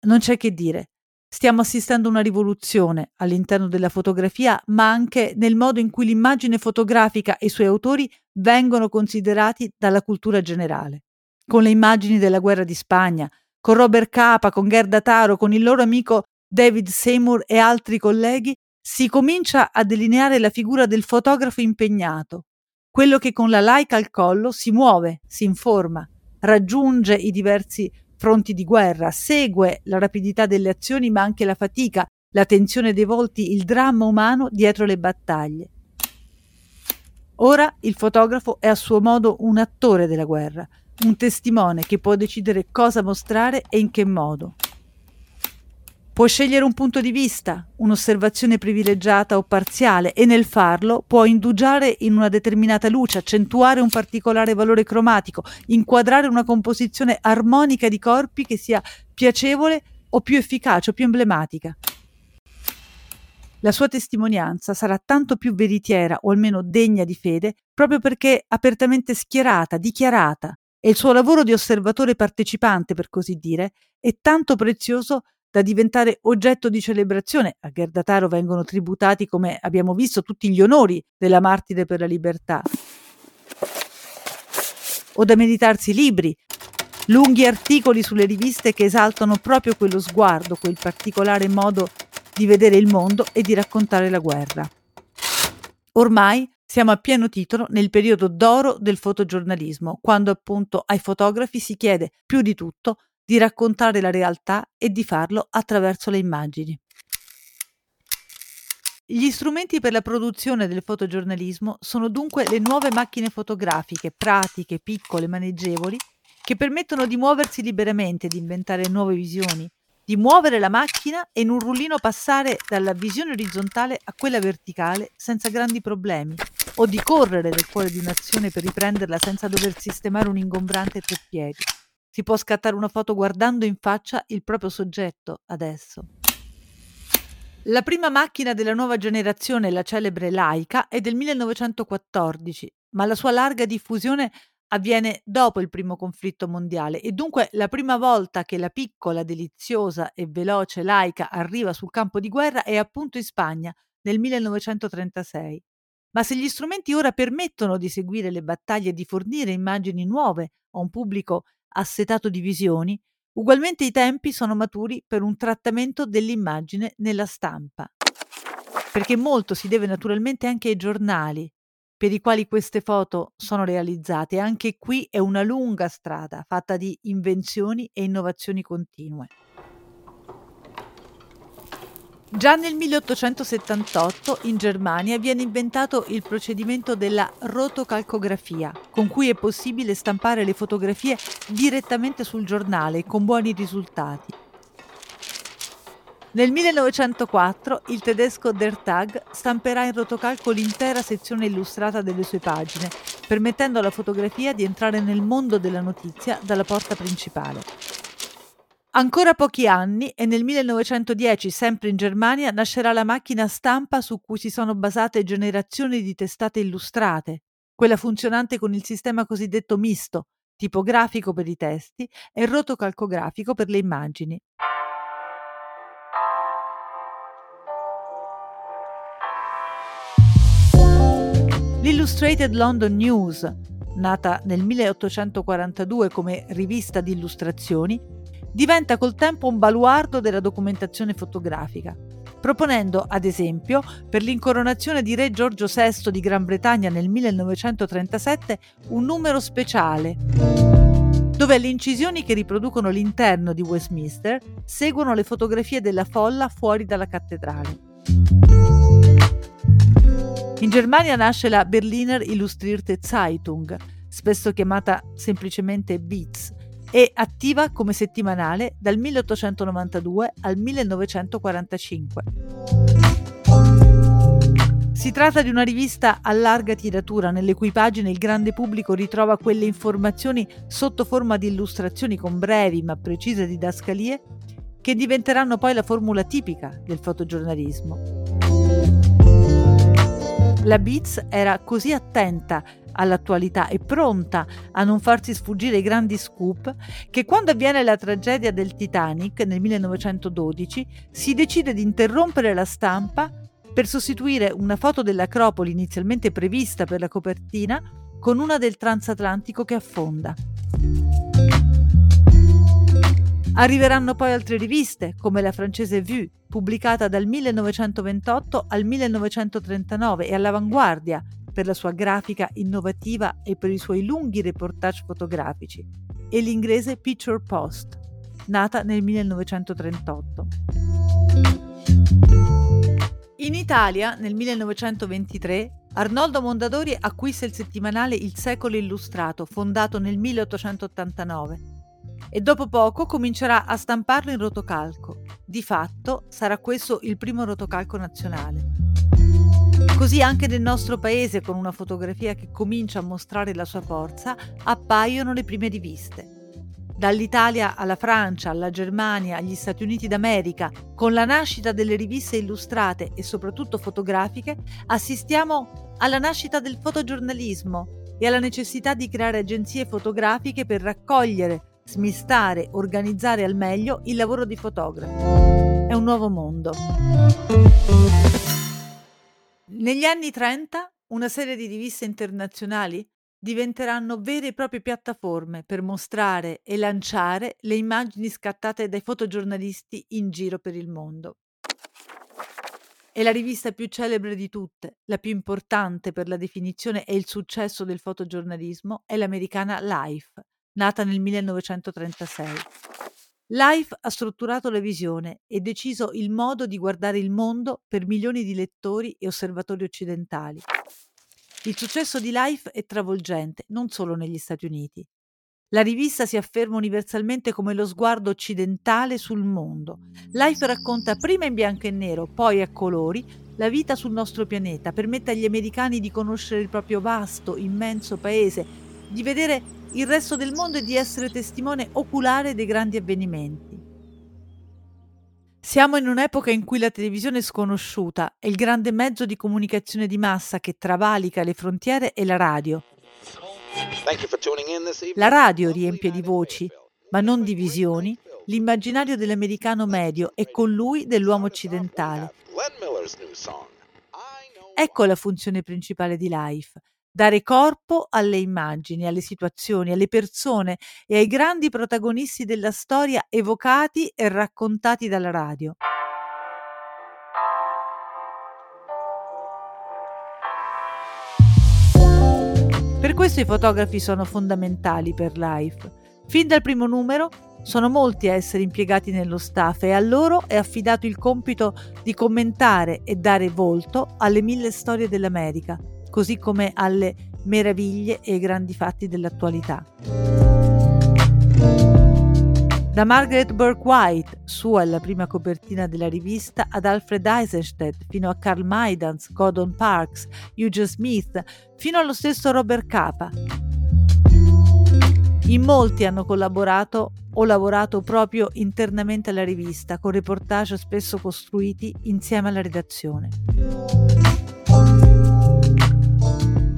Non 0.01 0.19
c'è 0.19 0.37
che 0.37 0.53
dire, 0.53 0.91
stiamo 1.27 1.63
assistendo 1.63 2.09
a 2.09 2.11
una 2.11 2.21
rivoluzione 2.21 3.11
all'interno 3.17 3.67
della 3.69 3.89
fotografia, 3.89 4.61
ma 4.67 4.91
anche 4.91 5.33
nel 5.37 5.57
modo 5.57 5.81
in 5.81 5.91
cui 5.91 6.05
l'immagine 6.05 6.59
fotografica 6.59 7.39
e 7.39 7.47
i 7.47 7.51
suoi 7.51 7.67
autori 7.67 8.11
vengono 8.35 8.89
considerati 8.89 9.71
dalla 9.77 10.03
cultura 10.03 10.43
generale. 10.43 11.05
Con 11.47 11.63
le 11.63 11.71
immagini 11.71 12.19
della 12.19 12.41
guerra 12.41 12.65
di 12.65 12.75
Spagna, 12.75 13.31
con 13.61 13.75
Robert 13.75 14.11
Capa, 14.11 14.51
con 14.51 14.69
Gerda 14.69 15.01
Taro, 15.01 15.37
con 15.37 15.53
il 15.53 15.63
loro 15.63 15.83
amico 15.83 16.25
David 16.57 16.89
Seymour 16.89 17.43
e 17.47 17.59
altri 17.59 17.99
colleghi, 17.99 18.55
si 18.81 19.11
comincia 19.11 19.71
a 19.71 19.85
delineare 19.85 20.39
la 20.39 20.49
figura 20.49 20.87
del 20.87 21.03
fotografo 21.03 21.61
impegnato, 21.61 22.45
quello 22.91 23.19
che 23.19 23.35
con 23.35 23.51
la 23.51 23.61
laica 23.61 23.97
al 23.97 24.09
collo 24.09 24.53
si 24.53 24.71
muove, 24.71 25.21
si 25.27 25.45
informa, 25.45 26.09
raggiunge 26.41 27.15
i 27.15 27.31
diversi 27.31 27.93
fronti 28.17 28.55
di 28.55 28.65
guerra, 28.65 29.11
segue 29.11 29.83
la 29.85 29.99
rapidità 29.99 30.47
delle 30.47 30.71
azioni 30.71 31.11
ma 31.11 31.21
anche 31.21 31.45
la 31.45 31.55
fatica, 31.55 32.07
la 32.33 32.47
tensione 32.47 32.95
dei 32.95 33.05
volti, 33.05 33.53
il 33.53 33.65
dramma 33.65 34.07
umano 34.07 34.49
dietro 34.51 34.87
le 34.87 34.97
battaglie. 34.97 35.69
Ora 37.35 37.71
il 37.81 37.97
fotografo 37.97 38.57
è 38.61 38.69
a 38.69 38.75
suo 38.75 39.03
modo 39.03 39.37
un 39.41 39.59
attore 39.59 40.07
della 40.07 40.25
guerra, 40.25 40.67
un 41.05 41.17
testimone 41.17 41.83
che 41.83 41.99
può 41.99 42.15
decidere 42.15 42.69
cosa 42.73 43.03
mostrare 43.03 43.63
e 43.69 43.79
in 43.79 43.91
che 43.91 44.07
modo. 44.07 44.55
Può 46.17 46.27
scegliere 46.27 46.65
un 46.65 46.73
punto 46.73 47.03
di 47.03 47.13
vista, 47.13 47.69
un'osservazione 47.77 48.57
privilegiata 48.57 49.37
o 49.37 49.43
parziale 49.43 50.15
e 50.15 50.25
nel 50.25 50.47
farlo 50.47 51.05
può 51.07 51.27
indugiare 51.27 51.95
in 51.99 52.17
una 52.17 52.31
determinata 52.31 52.89
luce, 52.89 53.19
accentuare 53.19 53.81
un 53.81 53.91
particolare 53.91 54.55
valore 54.55 54.83
cromatico, 54.83 55.43
inquadrare 55.67 56.27
una 56.27 56.43
composizione 56.43 57.19
armonica 57.21 57.91
di 57.91 57.99
corpi 57.99 58.47
che 58.47 58.57
sia 58.57 58.83
piacevole 59.13 59.83
o 60.09 60.23
più 60.23 60.39
efficace 60.39 60.89
o 60.89 60.93
più 60.95 61.05
emblematica. 61.05 61.77
La 63.61 63.73
sua 63.73 63.89
testimonianza 63.89 64.73
sarà 64.73 64.97
tanto 64.97 65.37
più 65.37 65.55
veritiera 65.55 66.17
o 66.23 66.31
almeno 66.31 66.63
degna 66.63 67.05
di 67.05 67.15
fede 67.15 67.57
proprio 67.75 67.99
perché 67.99 68.43
apertamente 68.49 69.13
schierata, 69.13 69.77
dichiarata, 69.77 70.59
e 70.81 70.89
il 70.89 70.97
suo 70.97 71.13
lavoro 71.13 71.43
di 71.43 71.53
osservatore 71.53 72.15
partecipante, 72.15 72.95
per 72.95 73.11
così 73.11 73.35
dire, 73.35 73.73
è 74.01 74.17
tanto 74.23 74.57
prezioso 74.57 75.23
da 75.57 75.63
diventare 75.63 76.19
oggetto 76.25 76.69
di 76.69 76.83
celebrazione. 76.83 77.57
A 77.61 77.71
Gerdataro 77.71 78.29
vengono 78.29 78.63
tributati, 78.63 79.25
come 79.25 79.57
abbiamo 79.59 79.95
visto, 79.95 80.21
tutti 80.21 80.51
gli 80.51 80.61
onori 80.61 81.03
della 81.17 81.41
martire 81.41 81.87
per 81.87 82.01
la 82.01 82.05
libertà. 82.05 82.61
O 85.15 85.25
da 85.25 85.35
meditarsi 85.35 85.95
libri, 85.95 86.37
lunghi 87.07 87.47
articoli 87.47 88.03
sulle 88.03 88.27
riviste 88.27 88.75
che 88.75 88.85
esaltano 88.85 89.39
proprio 89.39 89.75
quello 89.77 89.99
sguardo, 89.99 90.57
quel 90.57 90.77
particolare 90.79 91.49
modo 91.49 91.89
di 92.35 92.45
vedere 92.45 92.77
il 92.77 92.87
mondo 92.87 93.25
e 93.33 93.41
di 93.41 93.55
raccontare 93.55 94.11
la 94.11 94.19
guerra. 94.19 94.69
Ormai 95.93 96.47
siamo 96.67 96.91
a 96.91 96.99
pieno 96.99 97.31
titolo 97.31 97.65
nel 97.71 97.89
periodo 97.89 98.29
d'oro 98.29 98.77
del 98.79 98.99
fotogiornalismo, 98.99 100.01
quando 100.03 100.31
appunto 100.31 100.83
ai 100.85 100.99
fotografi 100.99 101.61
si 101.61 101.79
chiede 101.79 102.11
più 102.27 102.43
di 102.43 102.55
tutto 102.55 102.99
di 103.27 103.39
raccontare 103.39 104.01
la 104.01 104.13
realtà 104.13 104.71
e 104.79 104.91
di 104.91 105.03
farlo 105.03 105.49
attraverso 105.51 106.11
le 106.11 106.19
immagini. 106.19 106.79
Gli 109.05 109.31
strumenti 109.31 109.81
per 109.81 109.93
la 109.93 110.01
produzione 110.01 110.69
del 110.69 110.83
fotogiornalismo 110.85 111.77
sono 111.81 112.09
dunque 112.09 112.45
le 112.49 112.61
nuove 112.61 112.91
macchine 112.93 113.29
fotografiche, 113.29 114.13
pratiche, 114.17 114.79
piccole, 114.79 115.27
maneggevoli, 115.27 115.97
che 116.43 116.57
permettono 116.57 117.07
di 117.07 117.17
muoversi 117.17 117.63
liberamente, 117.63 118.29
di 118.29 118.39
inventare 118.39 118.89
nuove 118.89 119.17
visioni, 119.17 119.69
di 120.05 120.17
muovere 120.17 120.61
la 120.61 120.69
macchina 120.69 121.29
e 121.33 121.41
in 121.41 121.51
un 121.51 121.59
rullino 121.59 121.99
passare 121.99 122.57
dalla 122.69 122.93
visione 122.93 123.33
orizzontale 123.33 123.99
a 124.05 124.15
quella 124.17 124.39
verticale 124.39 125.11
senza 125.17 125.49
grandi 125.49 125.81
problemi, 125.81 126.37
o 126.77 126.87
di 126.87 127.01
correre 127.03 127.51
nel 127.51 127.67
cuore 127.67 127.91
di 127.91 127.99
un'azione 127.99 128.51
per 128.51 128.63
riprenderla 128.63 129.19
senza 129.19 129.49
dover 129.49 129.77
sistemare 129.77 130.29
un 130.29 130.37
ingombrante 130.37 131.01
treppiedi. 131.01 131.86
Si 132.17 132.23
può 132.23 132.39
scattare 132.39 132.75
una 132.75 132.89
foto 132.89 133.15
guardando 133.15 133.67
in 133.67 133.77
faccia 133.79 134.25
il 134.29 134.43
proprio 134.43 134.71
soggetto 134.71 135.43
adesso. 135.49 136.03
La 137.65 137.83
prima 137.83 138.09
macchina 138.09 138.55
della 138.55 138.73
nuova 138.73 138.97
generazione, 138.97 139.71
la 139.71 139.83
celebre 139.83 140.31
Laika, 140.31 140.89
è 140.89 141.03
del 141.03 141.15
1914, 141.15 142.75
ma 142.95 143.05
la 143.05 143.15
sua 143.15 143.33
larga 143.33 143.67
diffusione 143.67 144.33
avviene 144.69 145.21
dopo 145.27 145.61
il 145.61 145.69
primo 145.69 145.95
conflitto 145.97 146.49
mondiale 146.49 147.03
e 147.03 147.13
dunque 147.13 147.51
la 147.53 147.69
prima 147.69 147.99
volta 147.99 148.45
che 148.45 148.57
la 148.57 148.71
piccola, 148.71 149.23
deliziosa 149.23 150.15
e 150.15 150.27
veloce 150.27 150.83
Laika 150.83 151.29
arriva 151.29 151.75
sul 151.75 151.91
campo 151.91 152.19
di 152.19 152.31
guerra 152.31 152.65
è 152.65 152.77
appunto 152.77 153.19
in 153.19 153.25
Spagna 153.25 153.77
nel 154.07 154.19
1936. 154.19 155.63
Ma 156.13 156.23
se 156.23 156.35
gli 156.35 156.49
strumenti 156.49 156.95
ora 156.95 157.13
permettono 157.13 157.77
di 157.77 157.91
seguire 157.91 158.31
le 158.31 158.43
battaglie 158.43 158.89
e 158.89 158.95
di 158.95 159.05
fornire 159.05 159.51
immagini 159.51 160.07
nuove 160.07 160.53
a 160.71 160.79
un 160.79 160.89
pubblico 160.89 161.45
assetato 161.77 162.29
di 162.29 162.41
visioni, 162.41 163.01
ugualmente 163.35 163.85
i 163.85 163.91
tempi 163.91 164.33
sono 164.33 164.55
maturi 164.55 165.05
per 165.07 165.23
un 165.23 165.37
trattamento 165.37 166.07
dell'immagine 166.07 166.95
nella 166.99 167.27
stampa. 167.27 167.91
Perché 168.93 169.17
molto 169.17 169.55
si 169.55 169.69
deve 169.69 169.87
naturalmente 169.87 170.47
anche 170.47 170.69
ai 170.69 170.77
giornali 170.77 171.51
per 171.97 172.13
i 172.13 172.21
quali 172.21 172.47
queste 172.47 172.81
foto 172.81 173.33
sono 173.37 173.65
realizzate. 173.65 174.39
Anche 174.39 174.77
qui 174.79 175.07
è 175.11 175.19
una 175.19 175.43
lunga 175.43 175.89
strada 175.89 176.45
fatta 176.47 176.77
di 176.77 176.99
invenzioni 177.03 177.89
e 177.93 178.05
innovazioni 178.05 178.63
continue. 178.63 179.27
Già 182.29 182.57
nel 182.57 182.75
1878 182.75 184.39
in 184.43 184.57
Germania 184.57 185.17
viene 185.17 185.43
inventato 185.43 186.07
il 186.09 186.23
procedimento 186.23 186.97
della 186.97 187.33
rotocalcografia, 187.39 188.73
con 188.91 189.07
cui 189.07 189.29
è 189.29 189.35
possibile 189.35 189.95
stampare 189.95 190.45
le 190.45 190.53
fotografie 190.53 191.17
direttamente 191.47 192.25
sul 192.25 192.45
giornale 192.45 193.05
con 193.05 193.25
buoni 193.25 193.53
risultati. 193.53 194.33
Nel 196.33 196.51
1904 196.51 197.83
il 197.87 198.01
tedesco 198.01 198.51
Der 198.51 198.77
Tag 198.77 199.23
stamperà 199.31 199.85
in 199.85 199.93
rotocalco 199.93 200.51
l'intera 200.51 201.03
sezione 201.03 201.47
illustrata 201.47 202.03
delle 202.03 202.25
sue 202.25 202.41
pagine, 202.41 202.91
permettendo 203.29 203.79
alla 203.79 203.91
fotografia 203.91 204.53
di 204.53 204.65
entrare 204.65 205.01
nel 205.01 205.23
mondo 205.23 205.59
della 205.59 205.81
notizia 205.81 206.41
dalla 206.43 206.65
porta 206.65 206.97
principale. 206.97 208.06
Ancora 208.97 209.35
pochi 209.35 209.69
anni 209.69 210.09
e 210.09 210.25
nel 210.25 210.43
1910, 210.43 211.51
sempre 211.51 211.91
in 211.91 211.97
Germania, 211.97 212.51
nascerà 212.51 212.95
la 212.95 213.05
macchina 213.05 213.47
stampa 213.47 214.01
su 214.01 214.23
cui 214.23 214.39
si 214.39 214.49
sono 214.49 214.75
basate 214.75 215.23
generazioni 215.23 216.01
di 216.01 216.15
testate 216.15 216.61
illustrate, 216.61 217.43
quella 217.75 217.99
funzionante 217.99 218.59
con 218.59 218.73
il 218.73 218.83
sistema 218.85 219.27
cosiddetto 219.27 219.77
misto, 219.77 220.29
tipografico 220.57 221.35
per 221.35 221.47
i 221.47 221.57
testi 221.57 222.09
e 222.33 222.47
rotocalcografico 222.47 223.53
per 223.53 223.69
le 223.69 223.77
immagini. 223.77 224.41
L'Illustrated 231.83 232.55
London 232.55 232.97
News, 232.97 233.55
nata 233.97 234.41
nel 234.45 234.65
1842 234.65 236.09
come 236.09 236.47
rivista 236.49 237.03
di 237.03 237.13
illustrazioni, 237.13 238.16
diventa 238.57 238.97
col 238.97 239.15
tempo 239.15 239.49
un 239.49 239.59
baluardo 239.59 240.19
della 240.19 240.41
documentazione 240.41 241.13
fotografica, 241.13 241.95
proponendo, 242.41 243.05
ad 243.07 243.27
esempio, 243.27 243.83
per 244.09 244.23
l'incoronazione 244.23 245.03
di 245.03 245.15
Re 245.15 245.31
Giorgio 245.31 245.67
VI 245.67 246.11
di 246.11 246.21
Gran 246.21 246.47
Bretagna 246.47 246.89
nel 246.89 247.11
1937 247.11 248.59
un 248.89 249.05
numero 249.05 249.41
speciale, 249.41 250.17
dove 251.37 251.55
alle 251.55 251.69
incisioni 251.69 252.25
che 252.25 252.33
riproducono 252.33 252.89
l'interno 252.89 253.53
di 253.53 253.61
Westminster 253.61 254.41
seguono 254.65 255.13
le 255.13 255.23
fotografie 255.23 255.83
della 255.83 256.05
folla 256.05 256.49
fuori 256.49 256.87
dalla 256.87 257.07
cattedrale. 257.07 257.79
In 260.61 260.71
Germania 260.71 261.15
nasce 261.17 261.51
la 261.51 261.67
Berliner 261.67 262.23
Illustrierte 262.23 262.97
Zeitung, 263.03 263.77
spesso 264.09 264.53
chiamata 264.53 265.03
semplicemente 265.15 266.01
Beats, 266.01 266.55
e 266.91 267.11
attiva 267.15 267.71
come 267.71 267.93
settimanale 267.93 268.75
dal 268.79 268.97
1892 268.97 270.33
al 270.41 270.57
1945. 270.57 272.23
Si 274.93 275.13
tratta 275.13 275.43
di 275.43 275.51
una 275.51 275.63
rivista 275.63 276.19
a 276.23 276.33
larga 276.33 276.75
tiratura 276.75 277.31
nelle 277.31 277.55
cui 277.55 277.71
pagine 277.71 278.11
il 278.11 278.19
grande 278.19 278.53
pubblico 278.53 278.95
ritrova 278.95 279.37
quelle 279.37 279.65
informazioni 279.65 280.49
sotto 280.67 281.05
forma 281.05 281.37
di 281.37 281.49
illustrazioni 281.49 282.17
con 282.17 282.39
brevi 282.39 282.83
ma 282.83 282.97
precise 282.97 283.47
didascalie 283.47 284.23
che 284.81 284.95
diventeranno 284.95 285.59
poi 285.59 285.75
la 285.75 285.83
formula 285.83 286.25
tipica 286.25 286.81
del 286.85 286.99
fotogiornalismo. 286.99 288.25
La 290.65 290.79
Beats 290.81 291.27
era 291.29 291.59
così 291.61 291.93
attenta 291.93 292.65
all'attualità 292.97 293.69
e 293.69 293.79
pronta 293.79 294.47
a 294.73 294.85
non 294.85 295.01
farsi 295.01 295.35
sfuggire 295.35 295.77
i 295.77 295.83
grandi 295.83 296.17
scoop 296.17 296.75
che 297.11 297.25
quando 297.25 297.53
avviene 297.53 297.83
la 297.83 297.97
tragedia 297.97 298.51
del 298.51 298.75
Titanic 298.75 299.45
nel 299.47 299.61
1912 299.61 300.87
si 301.11 301.35
decide 301.35 301.73
di 301.73 301.83
interrompere 301.83 302.55
la 302.55 302.65
stampa 302.65 303.31
per 303.73 303.87
sostituire 303.87 304.53
una 304.57 304.77
foto 304.77 305.03
dell'Acropoli 305.03 305.71
inizialmente 305.71 306.33
prevista 306.33 306.87
per 306.87 307.01
la 307.01 307.09
copertina 307.09 307.81
con 308.19 308.39
una 308.39 308.57
del 308.57 308.77
transatlantico 308.77 309.65
che 309.65 309.75
affonda. 309.75 310.35
Arriveranno 313.59 314.15
poi 314.15 314.33
altre 314.33 314.59
riviste, 314.59 315.15
come 315.19 315.41
la 315.41 315.53
francese 315.53 316.03
Vue, 316.03 316.31
pubblicata 316.47 317.09
dal 317.09 317.27
1928 317.27 318.65
al 318.69 318.85
1939 318.85 320.29
e 320.29 320.35
all'avanguardia 320.35 321.23
per 321.57 321.65
la 321.65 321.73
sua 321.73 321.93
grafica 321.93 322.51
innovativa 322.53 323.41
e 323.43 323.57
per 323.57 323.71
i 323.71 323.79
suoi 323.79 324.05
lunghi 324.05 324.43
reportage 324.43 325.05
fotografici, 325.07 325.83
e 326.29 326.41
l'inglese 326.41 326.99
Picture 326.99 327.41
Post, 327.41 327.99
nata 328.49 328.83
nel 328.83 329.03
1938. 329.03 330.47
In 333.37 333.55
Italia, 333.55 334.17
nel 334.17 334.35
1923, 334.35 335.85
Arnoldo 335.95 336.43
Mondadori 336.43 336.95
acquista 337.01 337.47
il 337.47 337.55
settimanale 337.55 338.17
Il 338.17 338.37
Secolo 338.37 338.77
Illustrato, 338.77 339.47
fondato 339.47 339.99
nel 339.99 340.19
1889 340.19 341.59
e 342.29 342.41
dopo 342.43 342.69
poco 342.69 343.07
comincerà 343.07 343.65
a 343.65 343.79
stamparlo 343.79 344.31
in 344.31 344.39
rotocalco. 344.39 345.23
Di 345.43 345.63
fatto 345.63 346.25
sarà 346.29 346.59
questo 346.59 346.99
il 347.01 347.17
primo 347.17 347.45
rotocalco 347.45 347.97
nazionale. 347.97 349.46
Così 349.97 350.21
anche 350.21 350.47
nel 350.47 350.61
nostro 350.61 350.99
paese, 350.99 351.41
con 351.41 351.57
una 351.57 351.73
fotografia 351.73 352.35
che 352.35 352.51
comincia 352.53 352.99
a 352.99 353.03
mostrare 353.03 353.55
la 353.55 353.65
sua 353.65 353.81
forza, 353.81 354.37
appaiono 354.63 355.33
le 355.33 355.43
prime 355.43 355.69
riviste. 355.69 356.53
Dall'Italia 356.95 357.77
alla 357.77 357.97
Francia, 357.97 358.51
alla 358.51 358.69
Germania, 358.69 359.39
agli 359.39 359.55
Stati 359.55 359.83
Uniti 359.83 360.07
d'America, 360.07 360.71
con 360.95 361.15
la 361.15 361.25
nascita 361.25 361.73
delle 361.73 361.97
riviste 361.97 362.37
illustrate 362.37 363.13
e 363.15 363.23
soprattutto 363.23 363.79
fotografiche, 363.79 364.59
assistiamo 364.85 365.95
alla 365.97 366.19
nascita 366.19 366.61
del 366.61 366.79
fotogiornalismo 366.81 368.03
e 368.19 368.27
alla 368.27 368.39
necessità 368.39 368.93
di 368.93 369.09
creare 369.09 369.39
agenzie 369.39 369.87
fotografiche 369.87 370.67
per 370.67 370.83
raccogliere, 370.83 371.81
smistare, 371.85 372.69
organizzare 372.73 373.45
al 373.45 373.55
meglio 373.55 374.03
il 374.05 374.17
lavoro 374.17 374.45
di 374.45 374.57
fotografo. 374.57 375.87
È 375.89 375.95
un 375.95 376.05
nuovo 376.05 376.29
mondo. 376.29 376.73
Negli 379.69 380.05
anni 380.05 380.31
30 380.31 380.93
una 381.09 381.29
serie 381.29 381.57
di 381.57 381.67
riviste 381.67 382.05
internazionali 382.05 383.05
diventeranno 383.37 384.17
vere 384.21 384.49
e 384.49 384.53
proprie 384.53 384.81
piattaforme 384.81 385.65
per 385.65 385.83
mostrare 385.83 386.61
e 386.63 386.77
lanciare 386.77 387.57
le 387.63 387.75
immagini 387.75 388.29
scattate 388.29 388.89
dai 388.89 389.01
fotogiornalisti 389.01 390.07
in 390.11 390.31
giro 390.31 390.61
per 390.61 390.77
il 390.77 390.89
mondo. 390.89 391.39
È 393.13 393.25
la 393.25 393.33
rivista 393.33 393.73
più 393.73 393.87
celebre 393.87 394.37
di 394.37 394.49
tutte, 394.49 394.99
la 395.07 395.19
più 395.19 395.33
importante 395.33 396.13
per 396.13 396.29
la 396.29 396.37
definizione 396.37 397.05
e 397.05 397.17
il 397.17 397.27
successo 397.27 397.85
del 397.85 397.99
fotogiornalismo, 397.99 399.03
è 399.05 399.17
l'americana 399.17 399.81
Life, 399.81 400.43
nata 400.75 401.03
nel 401.03 401.19
1936. 401.19 402.96
Life 403.51 403.97
ha 404.01 404.11
strutturato 404.11 404.71
la 404.71 404.81
visione 404.81 405.43
e 405.47 405.61
deciso 405.61 406.11
il 406.13 406.31
modo 406.31 406.67
di 406.67 406.79
guardare 406.79 407.21
il 407.21 407.31
mondo 407.31 407.83
per 407.87 408.05
milioni 408.05 408.43
di 408.43 408.57
lettori 408.57 409.15
e 409.21 409.29
osservatori 409.29 409.85
occidentali. 409.85 410.61
Il 411.67 411.77
successo 411.77 412.19
di 412.19 412.33
Life 412.33 412.73
è 412.73 412.85
travolgente, 412.85 413.63
non 413.69 413.89
solo 413.89 414.17
negli 414.17 414.39
Stati 414.39 414.67
Uniti. 414.67 415.07
La 415.69 415.83
rivista 415.83 416.27
si 416.27 416.37
afferma 416.37 416.77
universalmente 416.77 417.53
come 417.53 417.73
lo 417.73 417.87
sguardo 417.87 418.31
occidentale 418.31 419.17
sul 419.17 419.45
mondo. 419.45 419.99
Life 420.33 420.67
racconta 420.67 421.15
prima 421.15 421.45
in 421.45 421.55
bianco 421.55 421.87
e 421.87 421.93
nero, 421.93 422.27
poi 422.27 422.63
a 422.63 422.71
colori, 422.73 423.25
la 423.59 423.69
vita 423.69 423.95
sul 423.95 424.13
nostro 424.13 424.45
pianeta, 424.47 424.93
permette 424.93 425.31
agli 425.31 425.45
americani 425.45 426.01
di 426.01 426.11
conoscere 426.11 426.61
il 426.61 426.69
proprio 426.69 427.01
vasto, 427.01 427.57
immenso 427.57 428.17
paese, 428.17 428.86
di 429.09 429.23
vedere 429.23 429.63
il 429.93 430.07
resto 430.07 430.37
del 430.37 430.53
mondo 430.53 430.79
e 430.79 430.83
di 430.83 430.97
essere 430.97 431.31
testimone 431.31 431.89
oculare 431.93 432.55
dei 432.55 432.67
grandi 432.67 432.97
avvenimenti. 432.97 433.85
Siamo 435.61 435.97
in 435.97 436.07
un'epoca 436.07 436.51
in 436.51 436.65
cui 436.65 436.79
la 436.79 436.91
televisione 436.91 437.43
sconosciuta 437.43 438.37
è 438.39 438.47
il 438.47 438.55
grande 438.55 438.93
mezzo 438.93 439.27
di 439.27 439.35
comunicazione 439.35 440.07
di 440.07 440.17
massa 440.17 440.61
che 440.61 440.77
travalica 440.79 441.43
le 441.43 441.55
frontiere 441.55 442.13
e 442.13 442.25
la 442.25 442.37
radio. 442.37 442.83
La 445.15 445.29
radio 445.29 445.73
riempie 445.73 446.11
di 446.11 446.23
voci, 446.23 446.71
ma 447.11 447.21
non 447.21 447.43
di 447.43 447.55
visioni, 447.55 448.17
l'immaginario 448.47 449.17
dell'americano 449.17 449.87
medio 449.87 450.33
e 450.35 450.51
con 450.51 450.71
lui 450.71 451.07
dell'uomo 451.07 451.47
occidentale. 451.47 452.33
Ecco 454.75 455.05
la 455.05 455.17
funzione 455.17 455.63
principale 455.63 456.17
di 456.17 456.29
Life, 456.31 456.81
dare 457.17 457.43
corpo 457.43 458.09
alle 458.11 458.37
immagini, 458.37 459.07
alle 459.07 459.23
situazioni, 459.23 459.91
alle 459.91 460.07
persone 460.07 460.77
e 461.07 461.17
ai 461.17 461.27
grandi 461.27 461.71
protagonisti 461.71 462.45
della 462.45 462.71
storia 462.71 463.25
evocati 463.31 464.13
e 464.15 464.29
raccontati 464.29 465.09
dalla 465.09 465.31
radio. 465.31 465.75
Per 473.01 473.15
questo 473.15 473.41
i 473.41 473.47
fotografi 473.47 473.99
sono 473.99 474.27
fondamentali 474.27 475.15
per 475.15 475.39
Life. 475.39 475.91
Fin 476.29 476.47
dal 476.47 476.61
primo 476.61 476.85
numero 476.87 477.31
sono 477.63 477.89
molti 477.89 478.29
a 478.29 478.35
essere 478.35 478.63
impiegati 478.63 479.11
nello 479.11 479.39
staff 479.39 479.85
e 479.85 479.93
a 479.93 480.01
loro 480.01 480.43
è 480.47 480.57
affidato 480.57 481.07
il 481.07 481.17
compito 481.17 481.73
di 482.03 482.13
commentare 482.13 483.01
e 483.05 483.15
dare 483.15 483.49
volto 483.49 484.17
alle 484.19 484.43
mille 484.43 484.71
storie 484.71 485.09
dell'America, 485.09 485.79
così 486.17 486.39
come 486.39 486.71
alle 486.73 487.15
meraviglie 487.43 488.21
e 488.23 488.33
ai 488.33 488.39
grandi 488.39 488.73
fatti 488.73 489.07
dell'attualità. 489.07 489.85
Da 492.91 493.05
Margaret 493.05 493.53
Burke 493.53 493.83
White, 493.85 494.41
sua 494.45 494.81
è 494.81 494.87
la 494.87 494.99
prima 494.99 495.27
copertina 495.27 495.87
della 495.87 496.09
rivista, 496.09 496.69
ad 496.71 496.87
Alfred 496.87 497.27
Eisenstedt, 497.27 498.07
fino 498.09 498.31
a 498.31 498.35
Carl 498.37 498.65
Maidans, 498.65 499.31
Gordon 499.31 499.75
Parks, 499.75 500.27
Eugene 500.55 500.87
Smith, 500.87 501.45
fino 501.77 501.99
allo 501.99 502.15
stesso 502.15 502.51
Robert 502.51 502.87
Capa. 502.87 503.31
In 505.49 505.63
molti 505.65 506.07
hanno 506.07 506.25
collaborato 506.25 507.13
o 507.35 507.45
lavorato 507.45 508.01
proprio 508.01 508.49
internamente 508.55 509.29
alla 509.29 509.45
rivista, 509.45 509.99
con 509.99 510.13
reportage 510.13 510.79
spesso 510.79 511.19
costruiti 511.19 511.95
insieme 512.05 512.49
alla 512.49 512.63
redazione. 512.63 513.29